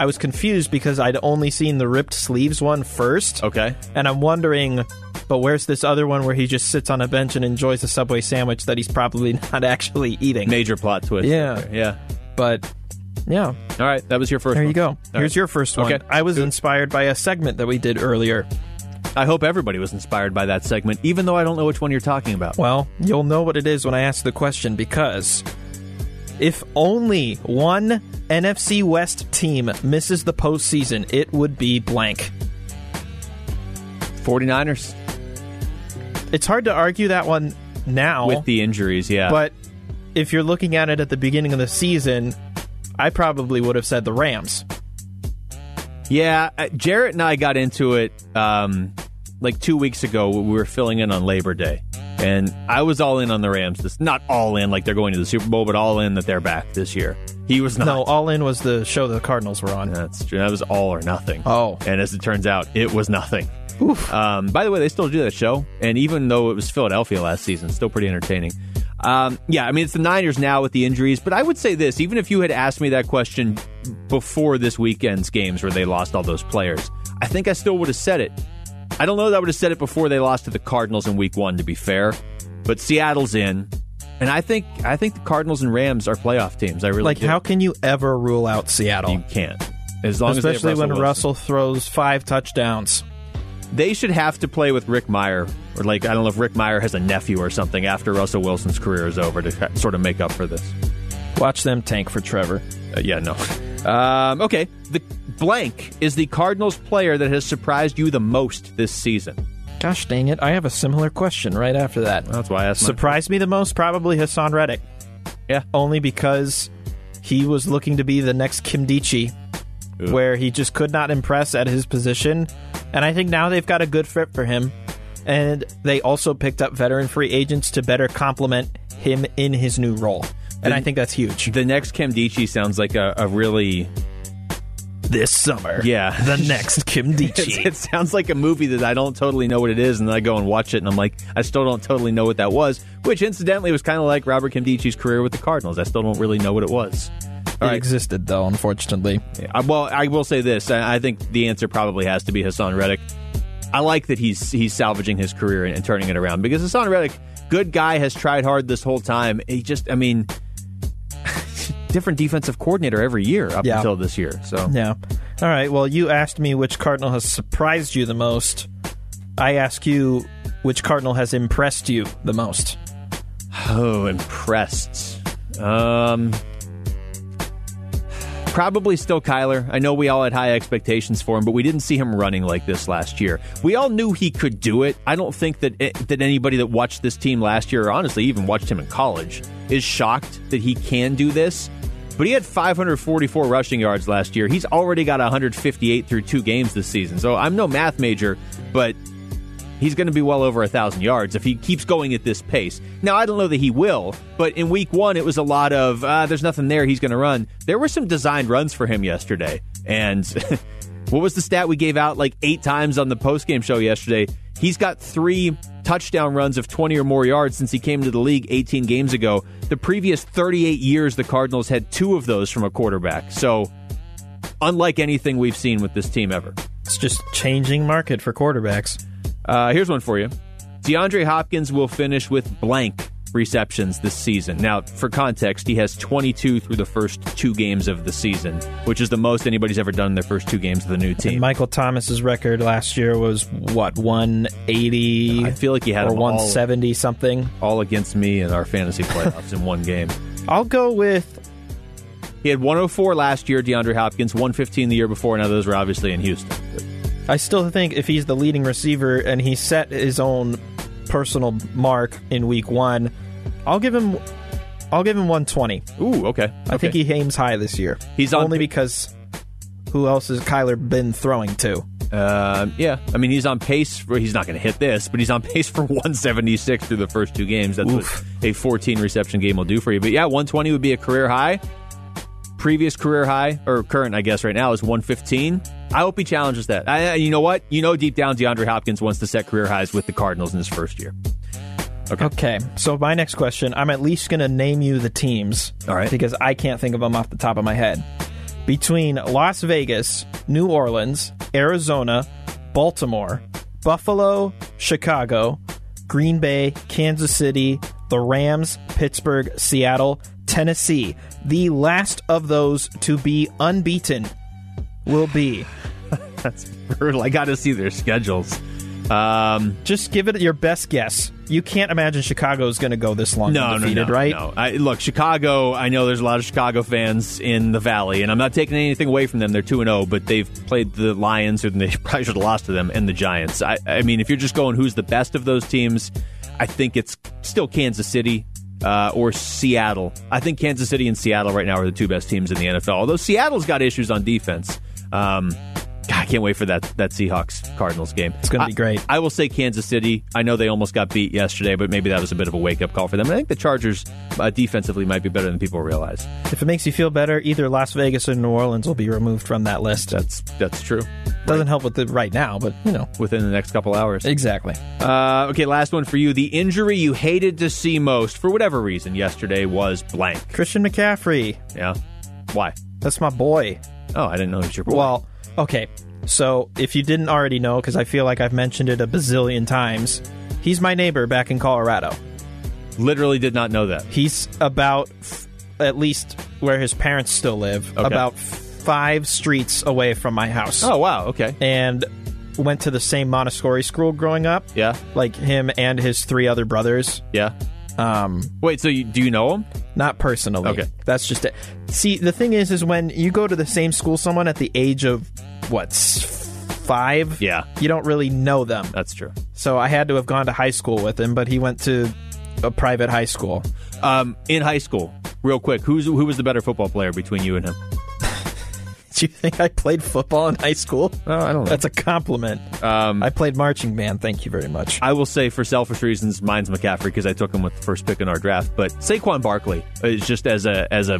[0.00, 3.44] I was confused because I'd only seen the ripped sleeves one first.
[3.44, 4.84] Okay, and I'm wondering
[5.32, 7.88] but where's this other one where he just sits on a bench and enjoys a
[7.88, 10.50] Subway sandwich that he's probably not actually eating?
[10.50, 11.26] Major plot twist.
[11.26, 11.64] Yeah.
[11.72, 11.96] Yeah.
[12.36, 12.70] But
[13.26, 13.46] yeah.
[13.46, 14.06] All right.
[14.10, 14.68] That was your first There one.
[14.68, 14.88] you go.
[14.88, 15.36] All Here's right.
[15.36, 15.90] your first one.
[15.90, 16.04] Okay.
[16.10, 18.46] I was inspired by a segment that we did earlier.
[19.16, 21.90] I hope everybody was inspired by that segment, even though I don't know which one
[21.90, 22.58] you're talking about.
[22.58, 25.42] Well, you'll know what it is when I ask the question because
[26.40, 32.30] if only one NFC West team misses the postseason, it would be blank.
[34.24, 34.94] 49ers.
[36.32, 37.54] It's hard to argue that one
[37.86, 39.30] now with the injuries, yeah.
[39.30, 39.52] But
[40.14, 42.34] if you're looking at it at the beginning of the season,
[42.98, 44.64] I probably would have said the Rams.
[46.08, 48.94] Yeah, uh, Jarrett and I got into it um,
[49.40, 50.30] like two weeks ago.
[50.30, 51.82] We were filling in on Labor Day,
[52.18, 53.78] and I was all in on the Rams.
[53.78, 56.26] This not all in like they're going to the Super Bowl, but all in that
[56.26, 57.16] they're back this year.
[57.48, 57.86] He was not.
[57.86, 59.92] No, all in was the show the Cardinals were on.
[59.92, 60.38] That's true.
[60.38, 61.42] That was all or nothing.
[61.46, 63.48] Oh, and as it turns out, it was nothing.
[63.90, 67.20] Um, by the way, they still do that show, and even though it was Philadelphia
[67.20, 68.52] last season, still pretty entertaining.
[69.00, 71.74] Um, yeah, I mean it's the Niners now with the injuries, but I would say
[71.74, 73.58] this: even if you had asked me that question
[74.08, 77.88] before this weekend's games where they lost all those players, I think I still would
[77.88, 78.32] have said it.
[79.00, 81.06] I don't know that I would have said it before they lost to the Cardinals
[81.06, 82.12] in Week One, to be fair,
[82.64, 83.68] but Seattle's in.
[84.20, 86.84] And I think I think the Cardinals and Rams are playoff teams.
[86.84, 87.18] I really like.
[87.18, 87.26] Do.
[87.26, 89.12] How can you ever rule out Seattle?
[89.12, 89.60] You can't.
[90.04, 93.04] As long especially as when Russell, Russell throws five touchdowns
[93.72, 95.50] they should have to play with Rick Mirer.
[95.78, 98.42] or like I don't know if Rick Mirer has a nephew or something after Russell
[98.42, 100.72] Wilson's career is over to sort of make up for this.
[101.38, 102.62] Watch them tank for Trevor.
[102.96, 103.34] Uh, yeah, no.
[103.90, 105.00] Um, okay, the
[105.38, 109.46] blank is the Cardinals player that has surprised you the most this season.
[109.80, 110.40] Gosh dang it!
[110.40, 112.26] I have a similar question right after that.
[112.26, 112.86] That's why I asked.
[112.86, 114.80] Surprised me the most, probably Haason Reddick.
[115.48, 116.70] Yeah, only because
[117.22, 119.32] he was looking to be the next Nkemdiche
[120.10, 122.46] where he just could not impress at his position.
[122.92, 124.72] And I think now they've got a good fit for him.
[125.24, 129.94] And they also picked up veteran free agents to better complement him in his new
[129.94, 130.24] role.
[130.62, 131.52] And the, I think that's huge.
[131.52, 133.88] The next Nkemdiche sounds like a, a really
[135.02, 135.80] this summer.
[135.84, 136.10] Yeah.
[136.24, 137.64] the next Kim Dichi.
[137.64, 140.14] it sounds like a movie that I don't totally know what it is, and then
[140.16, 142.52] I go and watch it, and I'm like, I still don't totally know what that
[142.52, 142.82] was.
[143.04, 145.78] Which, incidentally, was kind of like Robert Nkemdiche's career with the Cardinals.
[145.78, 147.10] I still don't really know what it was.
[147.62, 147.76] All It right.
[147.76, 149.20] existed though, unfortunately.
[149.54, 152.42] Uh, well, I will say this: I, I think the answer probably has to be
[152.42, 153.00] Haason Reddick.
[153.72, 156.88] I like that he's he's salvaging his career and, and turning it around because Haason
[156.90, 157.12] Reddick,
[157.48, 159.40] good guy, has tried hard this whole time.
[159.48, 160.26] He just, I mean,
[161.88, 163.76] different defensive coordinator every year up Yeah.
[163.78, 164.32] until this year.
[164.44, 164.94] So Yeah.
[165.40, 165.70] All right.
[165.70, 168.68] Well, you asked me which Cardinal has surprised you the most.
[169.38, 170.24] I ask you
[170.62, 172.78] which Cardinal has impressed you the most.
[173.68, 175.20] Oh, impressed.
[175.58, 176.32] Um,
[178.52, 179.66] probably still Kyler.
[179.72, 182.42] I know we all had high expectations for him, but we didn't see him running
[182.42, 183.40] like this last year.
[183.62, 184.96] We all knew he could do it.
[185.06, 188.24] I don't think that it, that anybody that watched this team last year, or honestly
[188.24, 191.70] even watched him in college, is shocked that he can do this.
[192.18, 194.48] But he had 544 rushing yards last year.
[194.48, 197.18] He's already got 158 through two games this season.
[197.18, 198.36] So I'm no math major,
[198.70, 198.94] but
[199.82, 202.40] he's going to be well over a thousand yards if he keeps going at this
[202.40, 202.80] pace.
[203.02, 205.72] Now I don't know that he will, but in week one it was a lot
[205.72, 206.86] of uh, there's nothing there.
[206.86, 207.48] He's going to run.
[207.66, 210.26] There were some designed runs for him yesterday, and
[211.10, 213.78] what was the stat we gave out like eight times on the post game show
[213.78, 214.26] yesterday?
[214.58, 218.20] He's got three touchdown runs of 20 or more yards since he came to the
[218.20, 219.44] league 18 games ago.
[219.68, 223.32] The previous 38 years, the Cardinals had two of those from a quarterback.
[223.32, 223.70] So,
[224.60, 226.54] unlike anything we've seen with this team ever.
[226.82, 229.04] It's just changing market for quarterbacks.
[229.44, 230.28] Uh, here's one for you.
[230.82, 234.56] DeAndre Hopkins will finish with blank receptions this season.
[234.58, 239.00] Now, for context, he has 22 through the first two games of the season, which
[239.00, 241.40] is the most anybody's ever done in their first two games of the new team.
[241.40, 246.18] Michael Thomas's record last year was what 180 I feel like he had or them
[246.18, 247.48] all, 170 something.
[247.60, 250.08] all against me in our fantasy playoffs in one game.
[250.48, 251.48] I'll go with
[252.42, 255.38] He had 104 last year, DeAndre Hopkins, 115 the year before.
[255.38, 256.91] Now, those were obviously in Houston.
[257.28, 260.60] I still think if he's the leading receiver and he set his own
[261.08, 263.10] personal mark in week 1,
[263.66, 264.18] I'll give him
[264.90, 265.82] I'll give him 120.
[266.00, 266.52] Ooh, okay.
[266.68, 267.98] I think he aims high this year.
[268.16, 269.14] He's on- only because
[269.92, 271.84] who else has Kyler been throwing to?
[272.10, 275.18] Uh, yeah, I mean he's on pace for he's not going to hit this, but
[275.18, 277.76] he's on pace for 176 through the first two games.
[277.76, 278.24] That's Oof.
[278.36, 280.00] what a 14 reception game will do for you.
[280.00, 281.60] But yeah, 120 would be a career high.
[282.58, 285.62] Previous career high or current, I guess, right now is 115.
[285.94, 286.88] I hope he challenges that.
[286.88, 287.62] I, you know what?
[287.68, 290.58] You know deep down, DeAndre Hopkins wants to set career highs with the Cardinals in
[290.58, 291.14] his first year.
[292.10, 295.72] Okay, so my next question, I'm at least going to name you the teams.
[295.88, 296.10] All right.
[296.10, 298.04] Because I can't think of them off the top of my head.
[298.66, 302.26] Between Las Vegas, New Orleans, Arizona,
[302.74, 303.42] Baltimore,
[303.82, 305.58] Buffalo, Chicago,
[306.06, 313.48] Green Bay, Kansas City, the Rams, Pittsburgh, Seattle, Tennessee, the last of those to be
[313.58, 314.28] unbeaten
[315.04, 315.66] will be.
[316.36, 317.22] That's brutal.
[317.22, 318.58] I got to see their schedules.
[319.10, 321.32] Um, Just give it your best guess.
[321.48, 324.30] You can't imagine Chicago is going to go this long No, no, undefeated, no, right?
[324.30, 325.74] No, I, look, Chicago.
[325.74, 328.76] I know there's a lot of Chicago fans in the Valley, and I'm not taking
[328.76, 329.52] anything away from them.
[329.52, 332.66] They're two and zero, but they've played the Lions, and they probably should have lost
[332.66, 333.60] to them, and the Giants.
[333.60, 336.10] I, I mean, if you're just going who's the best of those teams,
[336.58, 338.46] I think it's still Kansas City.
[338.82, 340.12] Uh, or Seattle.
[340.28, 342.66] I think Kansas City and Seattle right now are the two best teams in the
[342.66, 342.94] NFL.
[342.94, 344.80] Although Seattle's got issues on defense.
[345.12, 345.50] Um,
[346.10, 348.34] I can't wait for that that Seahawks Cardinals game.
[348.40, 349.04] It's gonna be great.
[349.08, 350.24] I will say Kansas City.
[350.34, 352.58] I know they almost got beat yesterday, but maybe that was a bit of a
[352.58, 353.30] wake up call for them.
[353.30, 354.04] I think the Chargers
[354.38, 356.26] uh, defensively might be better than people realize.
[356.46, 359.46] If it makes you feel better, either Las Vegas or New Orleans will be removed
[359.46, 360.10] from that list.
[360.10, 361.02] That's that's true.
[361.46, 363.08] Doesn't help with it right now, but you know.
[363.18, 364.24] Within the next couple hours.
[364.24, 364.74] Exactly.
[365.00, 366.32] Uh, okay, last one for you.
[366.32, 370.52] The injury you hated to see most, for whatever reason, yesterday was blank.
[370.52, 371.58] Christian McCaffrey.
[371.76, 371.94] Yeah.
[372.52, 372.74] Why?
[372.98, 373.80] That's my boy.
[374.14, 374.96] Oh, I didn't know he was your boy.
[374.96, 375.26] Well,
[375.58, 375.86] okay.
[376.26, 379.66] So if you didn't already know, because I feel like I've mentioned it a bazillion
[379.66, 380.22] times,
[380.60, 382.14] he's my neighbor back in Colorado.
[382.98, 384.04] literally did not know that.
[384.04, 385.48] He's about, f-
[385.80, 388.06] at least where his parents still live, Okay.
[388.06, 390.84] about five streets away from my house.
[390.84, 391.26] Oh, wow.
[391.28, 391.56] Okay.
[391.60, 392.04] And
[392.58, 394.64] went to the same Montessori school growing up.
[394.74, 394.94] Yeah.
[395.14, 397.22] Like him and his three other brothers.
[397.32, 397.54] Yeah.
[397.98, 399.64] Um, Wait, so you, do you know him?
[399.96, 400.68] Not personally.
[400.70, 400.86] Okay.
[401.04, 401.54] That's just it.
[401.88, 404.70] See, the thing is, is when you go to the same school, someone at the
[404.74, 405.28] age of
[405.70, 406.22] what s-
[406.86, 407.64] five, Yeah.
[407.80, 408.86] you don't really know them.
[408.92, 409.32] That's true.
[409.52, 412.08] So I had to have gone to high school with him, but he went to
[412.62, 413.62] a private high school.
[414.02, 415.12] Um, in high school,
[415.42, 417.74] real quick, who's who was the better football player between you and him?
[419.14, 421.12] Do you think I played football in high school?
[421.26, 421.70] Oh, I don't know.
[421.70, 422.60] That's a compliment.
[422.82, 424.20] Um, I played marching band.
[424.20, 425.00] Thank you very much.
[425.02, 428.06] I will say, for selfish reasons, mine's McCaffrey because I took him with the first
[428.06, 428.72] pick in our draft.
[428.76, 431.18] But Saquon Barkley is just as a as a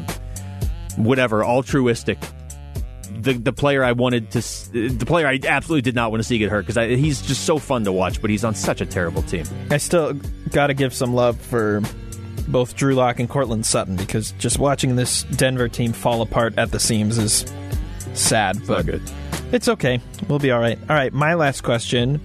[0.96, 2.18] whatever altruistic
[3.20, 6.38] the the player I wanted to, the player I absolutely did not want to see
[6.38, 9.22] get hurt because he's just so fun to watch, but he's on such a terrible
[9.22, 9.44] team.
[9.70, 10.14] I still
[10.50, 11.82] got to give some love for
[12.48, 16.70] both Drew Lock and Courtland Sutton because just watching this Denver team fall apart at
[16.70, 17.44] the seams is
[18.14, 18.56] sad.
[18.56, 18.86] It's but.
[19.52, 20.00] It's okay.
[20.28, 20.78] We'll be all right.
[20.88, 22.20] All right, my last question.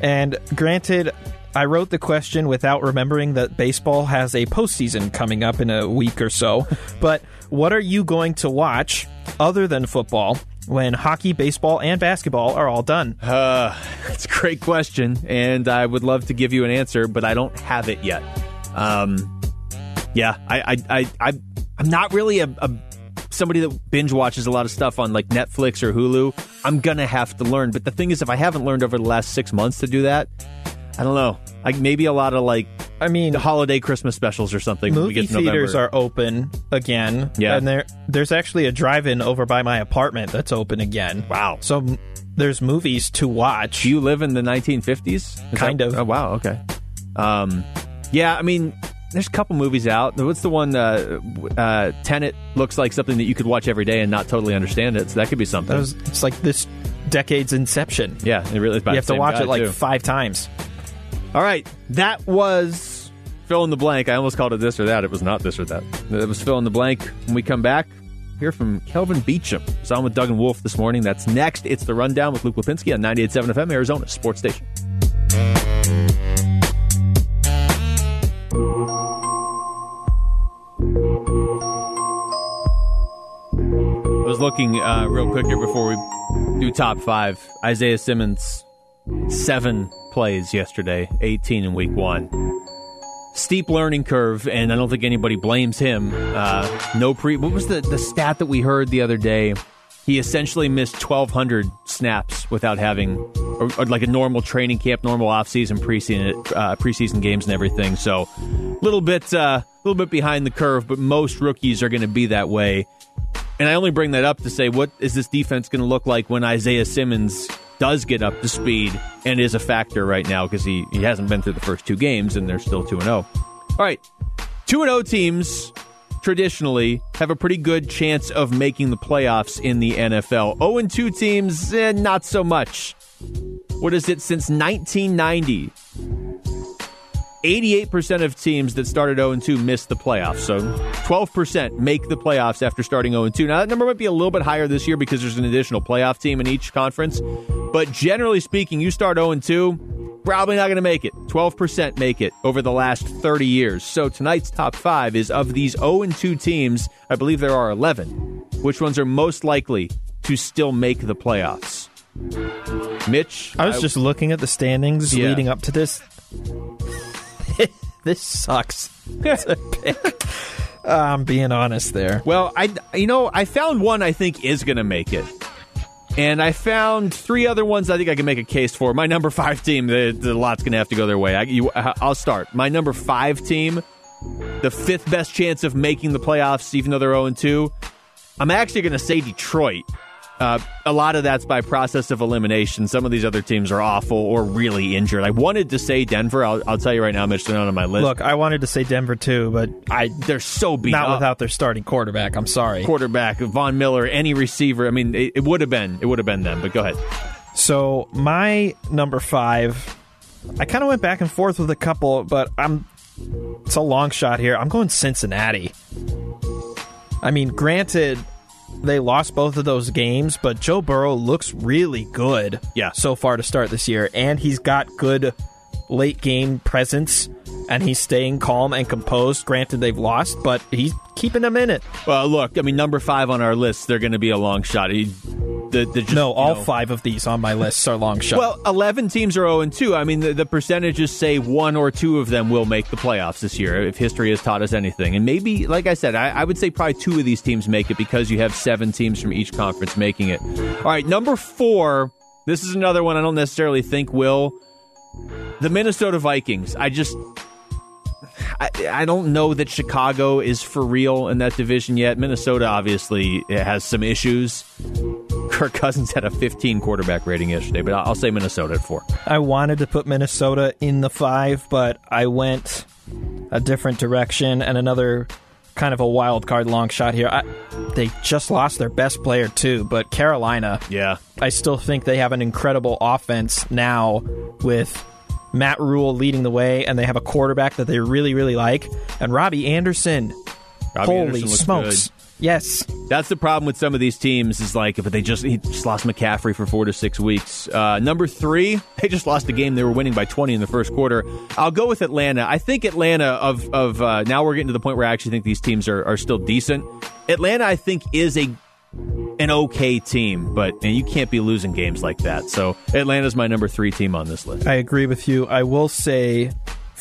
[0.00, 1.10] And granted,
[1.54, 5.88] I wrote the question without remembering that baseball has a postseason coming up in a
[5.88, 6.66] week or so.
[7.00, 9.06] but what are you going to watch
[9.38, 13.18] other than football when hockey, baseball, and basketball are all done?
[13.22, 17.24] Uh, it's a great question, and I would love to give you an answer, but
[17.24, 18.22] I don't have it yet.
[18.74, 19.40] Um,
[20.14, 21.32] yeah, I, I, I, I
[21.78, 22.70] I'm not really a, a
[23.34, 26.32] somebody that binge watches a lot of stuff on like Netflix or Hulu.
[26.64, 29.04] I'm gonna have to learn, but the thing is, if I haven't learned over the
[29.04, 30.28] last six months to do that,
[30.98, 31.38] I don't know.
[31.64, 32.66] Like maybe a lot of like
[33.00, 34.94] I mean, holiday Christmas specials or something.
[34.94, 35.78] when we movie theaters November.
[35.78, 37.30] are open again.
[37.36, 37.56] Yeah.
[37.56, 41.24] and there there's actually a drive-in over by my apartment that's open again.
[41.28, 41.58] Wow.
[41.60, 41.84] So
[42.36, 43.82] there's movies to watch.
[43.82, 45.14] Do you live in the 1950s?
[45.14, 45.94] Is Kind that- of.
[45.98, 46.32] Oh wow.
[46.34, 46.60] Okay.
[47.16, 47.64] Um,
[48.12, 48.36] yeah.
[48.36, 48.72] I mean,
[49.14, 50.16] there's a couple movies out.
[50.16, 50.74] What's the one?
[50.76, 51.20] Uh,
[51.56, 54.96] uh, Tenet looks like something that you could watch every day and not totally understand
[54.96, 55.10] it.
[55.10, 55.74] So that could be something.
[55.74, 56.66] That was, it's like this
[57.08, 58.18] decade's Inception.
[58.22, 58.84] yeah, it really is.
[58.84, 59.70] You have to watch it like too.
[59.70, 60.48] five times.
[61.34, 63.10] All right, that was
[63.46, 64.08] fill in the blank.
[64.08, 65.04] I almost called it this or that.
[65.04, 65.82] It was not this or that.
[66.10, 67.02] It was fill in the blank.
[67.26, 67.86] When we come back,
[68.38, 69.62] hear from Kelvin Beachum.
[69.80, 71.02] He's on with Doug and Wolf this morning.
[71.02, 71.66] That's next.
[71.66, 74.66] It's the rundown with Luke Lapinski on 98.7 FM, Arizona Sports Station.
[84.24, 87.38] Was looking uh, real quick here before we do top five.
[87.62, 88.64] Isaiah Simmons,
[89.28, 92.30] seven plays yesterday, 18 in week one.
[93.34, 96.12] Steep learning curve, and I don't think anybody blames him.
[96.14, 97.36] Uh, no pre.
[97.36, 99.54] What was the, the stat that we heard the other day?
[100.06, 105.28] He essentially missed 1,200 snaps without having, or, or like a normal training camp, normal
[105.28, 107.96] offseason, preseason, uh, preseason games, and everything.
[107.96, 112.02] So, a little bit, uh, little bit behind the curve, but most rookies are going
[112.02, 112.86] to be that way.
[113.58, 116.06] And I only bring that up to say, what is this defense going to look
[116.06, 117.48] like when Isaiah Simmons
[117.78, 121.28] does get up to speed and is a factor right now because he, he hasn't
[121.28, 123.14] been through the first two games and they're still 2 0.
[123.14, 124.00] All right.
[124.66, 125.72] 2 0 teams
[126.22, 130.58] traditionally have a pretty good chance of making the playoffs in the NFL.
[130.58, 132.96] 0 2 teams, eh, not so much.
[133.78, 136.23] What is it since 1990?
[137.44, 140.38] 88% of teams that started 0 2 missed the playoffs.
[140.38, 140.60] So
[141.06, 143.46] 12% make the playoffs after starting 0 2.
[143.46, 145.82] Now, that number might be a little bit higher this year because there's an additional
[145.82, 147.20] playoff team in each conference.
[147.72, 151.12] But generally speaking, you start 0 2, probably not going to make it.
[151.28, 153.84] 12% make it over the last 30 years.
[153.84, 158.08] So tonight's top five is of these 0 2 teams, I believe there are 11.
[158.62, 159.90] Which ones are most likely
[160.22, 161.88] to still make the playoffs?
[163.08, 163.54] Mitch?
[163.58, 165.28] I was just looking at the standings Yeah.
[165.28, 166.00] leading up to this.
[168.04, 168.90] this sucks.
[169.08, 170.24] It's a pick.
[170.84, 172.22] I'm being honest there.
[172.24, 175.24] Well, I you know I found one I think is going to make it,
[176.16, 178.92] and I found three other ones I think I can make a case for.
[178.92, 181.34] My number five team, the, the lot's going to have to go their way.
[181.34, 182.54] I, you, I'll start.
[182.54, 183.82] My number five team,
[184.60, 187.72] the fifth best chance of making the playoffs, even though they're zero and two.
[188.38, 189.84] I'm actually going to say Detroit.
[190.40, 192.88] Uh, a lot of that's by process of elimination.
[192.88, 195.22] Some of these other teams are awful or really injured.
[195.22, 196.44] I wanted to say Denver.
[196.44, 198.02] I'll, I'll tell you right now, Mitch, they're not on my list.
[198.04, 201.20] Look, I wanted to say Denver too, but I they're so beat not up.
[201.20, 202.34] without their starting quarterback.
[202.34, 202.84] I'm sorry.
[202.84, 204.88] quarterback, Von Miller, any receiver.
[204.88, 206.60] I mean, it, it would have been it would have been them.
[206.60, 206.96] But go ahead.
[207.54, 209.96] So my number five,
[210.58, 212.86] I kind of went back and forth with a couple, but I'm
[213.64, 214.56] it's a long shot here.
[214.56, 215.70] I'm going Cincinnati.
[217.22, 218.18] I mean, granted,
[218.82, 222.60] they lost both of those games, but Joe Burrow looks really good.
[222.74, 222.92] Yeah.
[222.92, 225.32] so far to start this year, and he's got good
[225.88, 227.28] late game presence,
[227.68, 229.44] and he's staying calm and composed.
[229.46, 231.82] Granted, they've lost, but he's keeping them in it.
[232.06, 234.62] Well, look, I mean, number five on our list, they're going to be a long
[234.62, 234.90] shot.
[234.90, 235.12] He,
[235.74, 238.20] the, the, just, No, you all know- five of these on my list are long
[238.20, 238.38] shots.
[238.38, 239.94] Well, 11 teams are 0 and 2.
[239.94, 243.40] I mean, the, the percentages say one or two of them will make the playoffs
[243.40, 245.14] this year, if history has taught us anything.
[245.16, 247.90] And maybe, like I said, I, I would say probably two of these teams make
[247.90, 250.40] it because you have seven teams from each conference making it.
[250.40, 252.10] All right, number four.
[252.46, 254.52] This is another one I don't necessarily think will.
[255.60, 256.76] The Minnesota Vikings.
[256.76, 257.16] I just.
[258.60, 262.18] I, I don't know that Chicago is for real in that division yet.
[262.18, 264.64] Minnesota obviously has some issues.
[265.54, 269.02] Kirk Cousins had a 15 quarterback rating yesterday, but I'll say Minnesota at four.
[269.24, 272.84] I wanted to put Minnesota in the five, but I went
[273.52, 275.28] a different direction and another
[275.76, 277.28] kind of a wild card long shot here.
[277.28, 277.42] I,
[277.94, 281.18] they just lost their best player too, but Carolina, Yeah.
[281.40, 284.22] I still think they have an incredible offense now
[284.62, 285.04] with
[285.52, 288.88] Matt Rhule leading the way, and they have a quarterback that they really, really like,
[289.20, 290.34] and Robby Anderson.
[290.96, 292.10] Robbie Holy Anderson smokes!
[292.40, 295.58] Yes, That's the problem with some of these teams is like, but they just he
[295.58, 297.68] just lost McCaffrey for four to six weeks.
[297.68, 300.66] Uh, number three, they just lost a game they were winning by twenty in the
[300.66, 301.24] first quarter.
[301.56, 302.44] I'll go with Atlanta.
[302.46, 305.30] I think Atlanta of of uh, now we're getting to the point where I actually
[305.30, 306.84] think these teams are, are still decent.
[307.28, 308.48] Atlanta, I think, is a
[309.38, 312.50] an okay team, but and you can't be losing games like that.
[312.50, 314.66] So Atlanta's my number three team on this list.
[314.66, 315.46] I agree with you.
[315.46, 316.50] I will say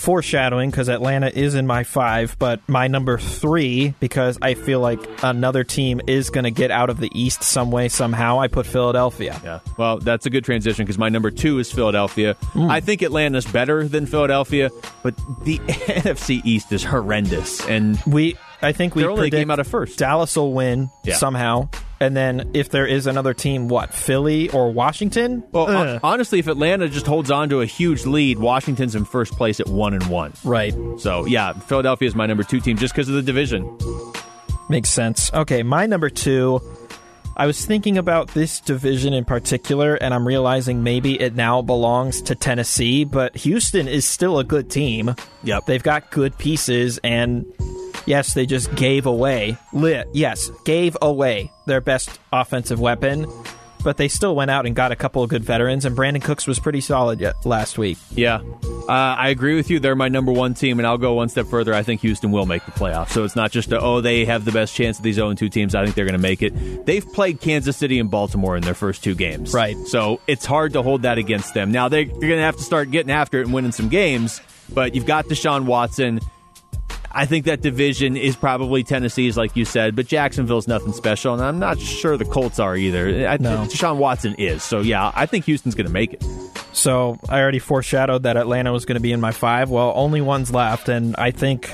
[0.03, 4.99] foreshadowing because Atlanta is in my five, but my number three because I feel like
[5.23, 8.39] another team is going to get out of the East some way somehow.
[8.39, 9.39] I put Philadelphia.
[9.43, 9.59] Yeah.
[9.77, 12.33] Well, that's a good transition because my number two is Philadelphia.
[12.51, 12.69] Hmm.
[12.69, 14.69] I think Atlanta's better than Philadelphia,
[15.03, 17.65] but the NFC East is horrendous.
[17.67, 19.97] And We, I think we They're only predict game out of first.
[19.97, 21.15] Dallas will win Yeah.
[21.15, 21.69] somehow,
[22.03, 25.43] and then if there is another team, what Philly or Washington?
[25.51, 25.73] well, eh.
[25.95, 25.99] Ugh.
[26.03, 29.67] honestly, if Atlanta just holds on to a huge lead, Washington's in first place at
[29.67, 30.33] one and one.
[30.43, 33.65] right, So yeah, Philadelphia is my number two team just because of the division.
[34.69, 35.31] makes sense.
[35.33, 36.61] Okay, my number two.
[37.35, 42.21] I was thinking about this division in particular, and I'm realizing maybe it now belongs
[42.23, 45.15] to Tennessee, but Houston is still a good team.
[45.43, 45.65] Yep.
[45.65, 47.43] They've got good pieces, and
[48.05, 49.57] yes, they just gave away.
[49.71, 53.25] Lit, yes, gave away their best offensive weapon,
[53.83, 56.47] but they still went out and got a couple of good veterans, and Brandin Cooks
[56.47, 57.97] was pretty solid yet last week.
[58.11, 58.41] Yeah,
[58.87, 59.79] uh, I agree with you.
[59.79, 61.73] They're my number one team, and I'll go one step further.
[61.73, 63.09] I think Houston will make the playoffs.
[63.09, 65.49] So it's not just a, oh they have the best chance of these 0 2
[65.49, 65.75] teams.
[65.75, 66.85] I think they're going to make it.
[66.85, 69.77] They've played Kansas City and Baltimore in their first two games, Right.
[69.87, 71.71] So it's hard to hold that against them.
[71.71, 74.41] Now they, they're going to have to start getting after it and winning some games.
[74.73, 76.19] But you've got Deshaun Watson.
[77.13, 81.43] I think that division is probably Tennessee's, like you said, but Jacksonville's nothing special, and
[81.43, 83.27] I'm not sure the Colts are either.
[83.27, 83.57] I, No.
[83.65, 86.23] Deshaun Watson is, so yeah, I think Houston's going to make it.
[86.71, 89.69] So I already foreshadowed that Atlanta was going to be in my five.
[89.69, 91.69] Well, only one's left, and I think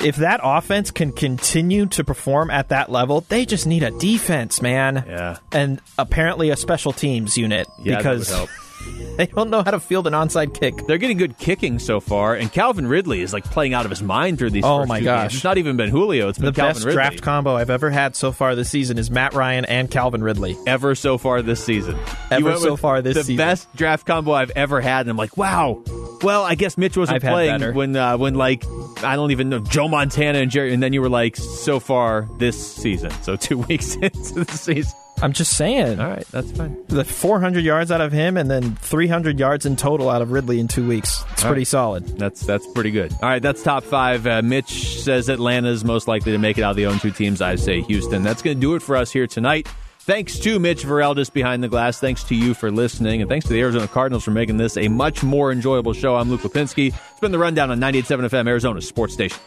[0.00, 4.62] if that offense can continue to perform at that level, they just need a defense,
[4.62, 5.04] man.
[5.06, 5.38] Yeah.
[5.52, 8.48] And apparently a special teams unit Yeah, that would because help.
[9.16, 10.86] they don't know how to field an onside kick.
[10.86, 14.02] They're getting good kicking so far, and Calvin Ridley is like playing out of his
[14.02, 14.64] mind through these.
[14.64, 15.22] Oh first my gosh.
[15.22, 15.34] games.
[15.34, 16.94] It's not even been Julio; it's been The Calvin best Ridley.
[16.94, 20.56] draft combo I've ever had so far this season is Matt Ryan and Calvin Ridley.
[20.66, 21.98] ever so far this season.
[22.30, 23.36] Ever so far this the season.
[23.36, 25.82] best draft combo I've ever had, and I'm like, wow.
[26.22, 28.64] Well, I guess Mitch wasn't I've playing when uh, when like
[29.04, 32.28] I don't even know Joe Montana and Jerry, and then you were like, so far
[32.38, 34.92] this season, so two weeks into the season.
[35.22, 35.98] I'm just saying.
[36.00, 36.76] All right, that's fine.
[36.88, 40.60] The 400 yards out of him and then 300 yards in total out of Ridley
[40.60, 41.24] in two weeks.
[41.32, 41.66] It's All pretty right.
[41.66, 42.06] solid.
[42.18, 43.12] That's that's pretty good.
[43.14, 44.26] All right, that's top five.
[44.26, 47.40] Uh, Mitch says Atlanta's most likely to make it out of the own 2 teams.
[47.42, 48.22] I say Houston.
[48.22, 49.66] That's going to do it for us here tonight.
[50.00, 52.00] Thanks to Mitch Vareldis behind the glass.
[52.00, 53.20] Thanks to you for listening.
[53.20, 56.16] And thanks to the Arizona Cardinals for making this a much more enjoyable show.
[56.16, 56.94] I'm Luke Lapinski.
[56.94, 59.38] It's been the rundown on 98.7 FM, Arizona sports station.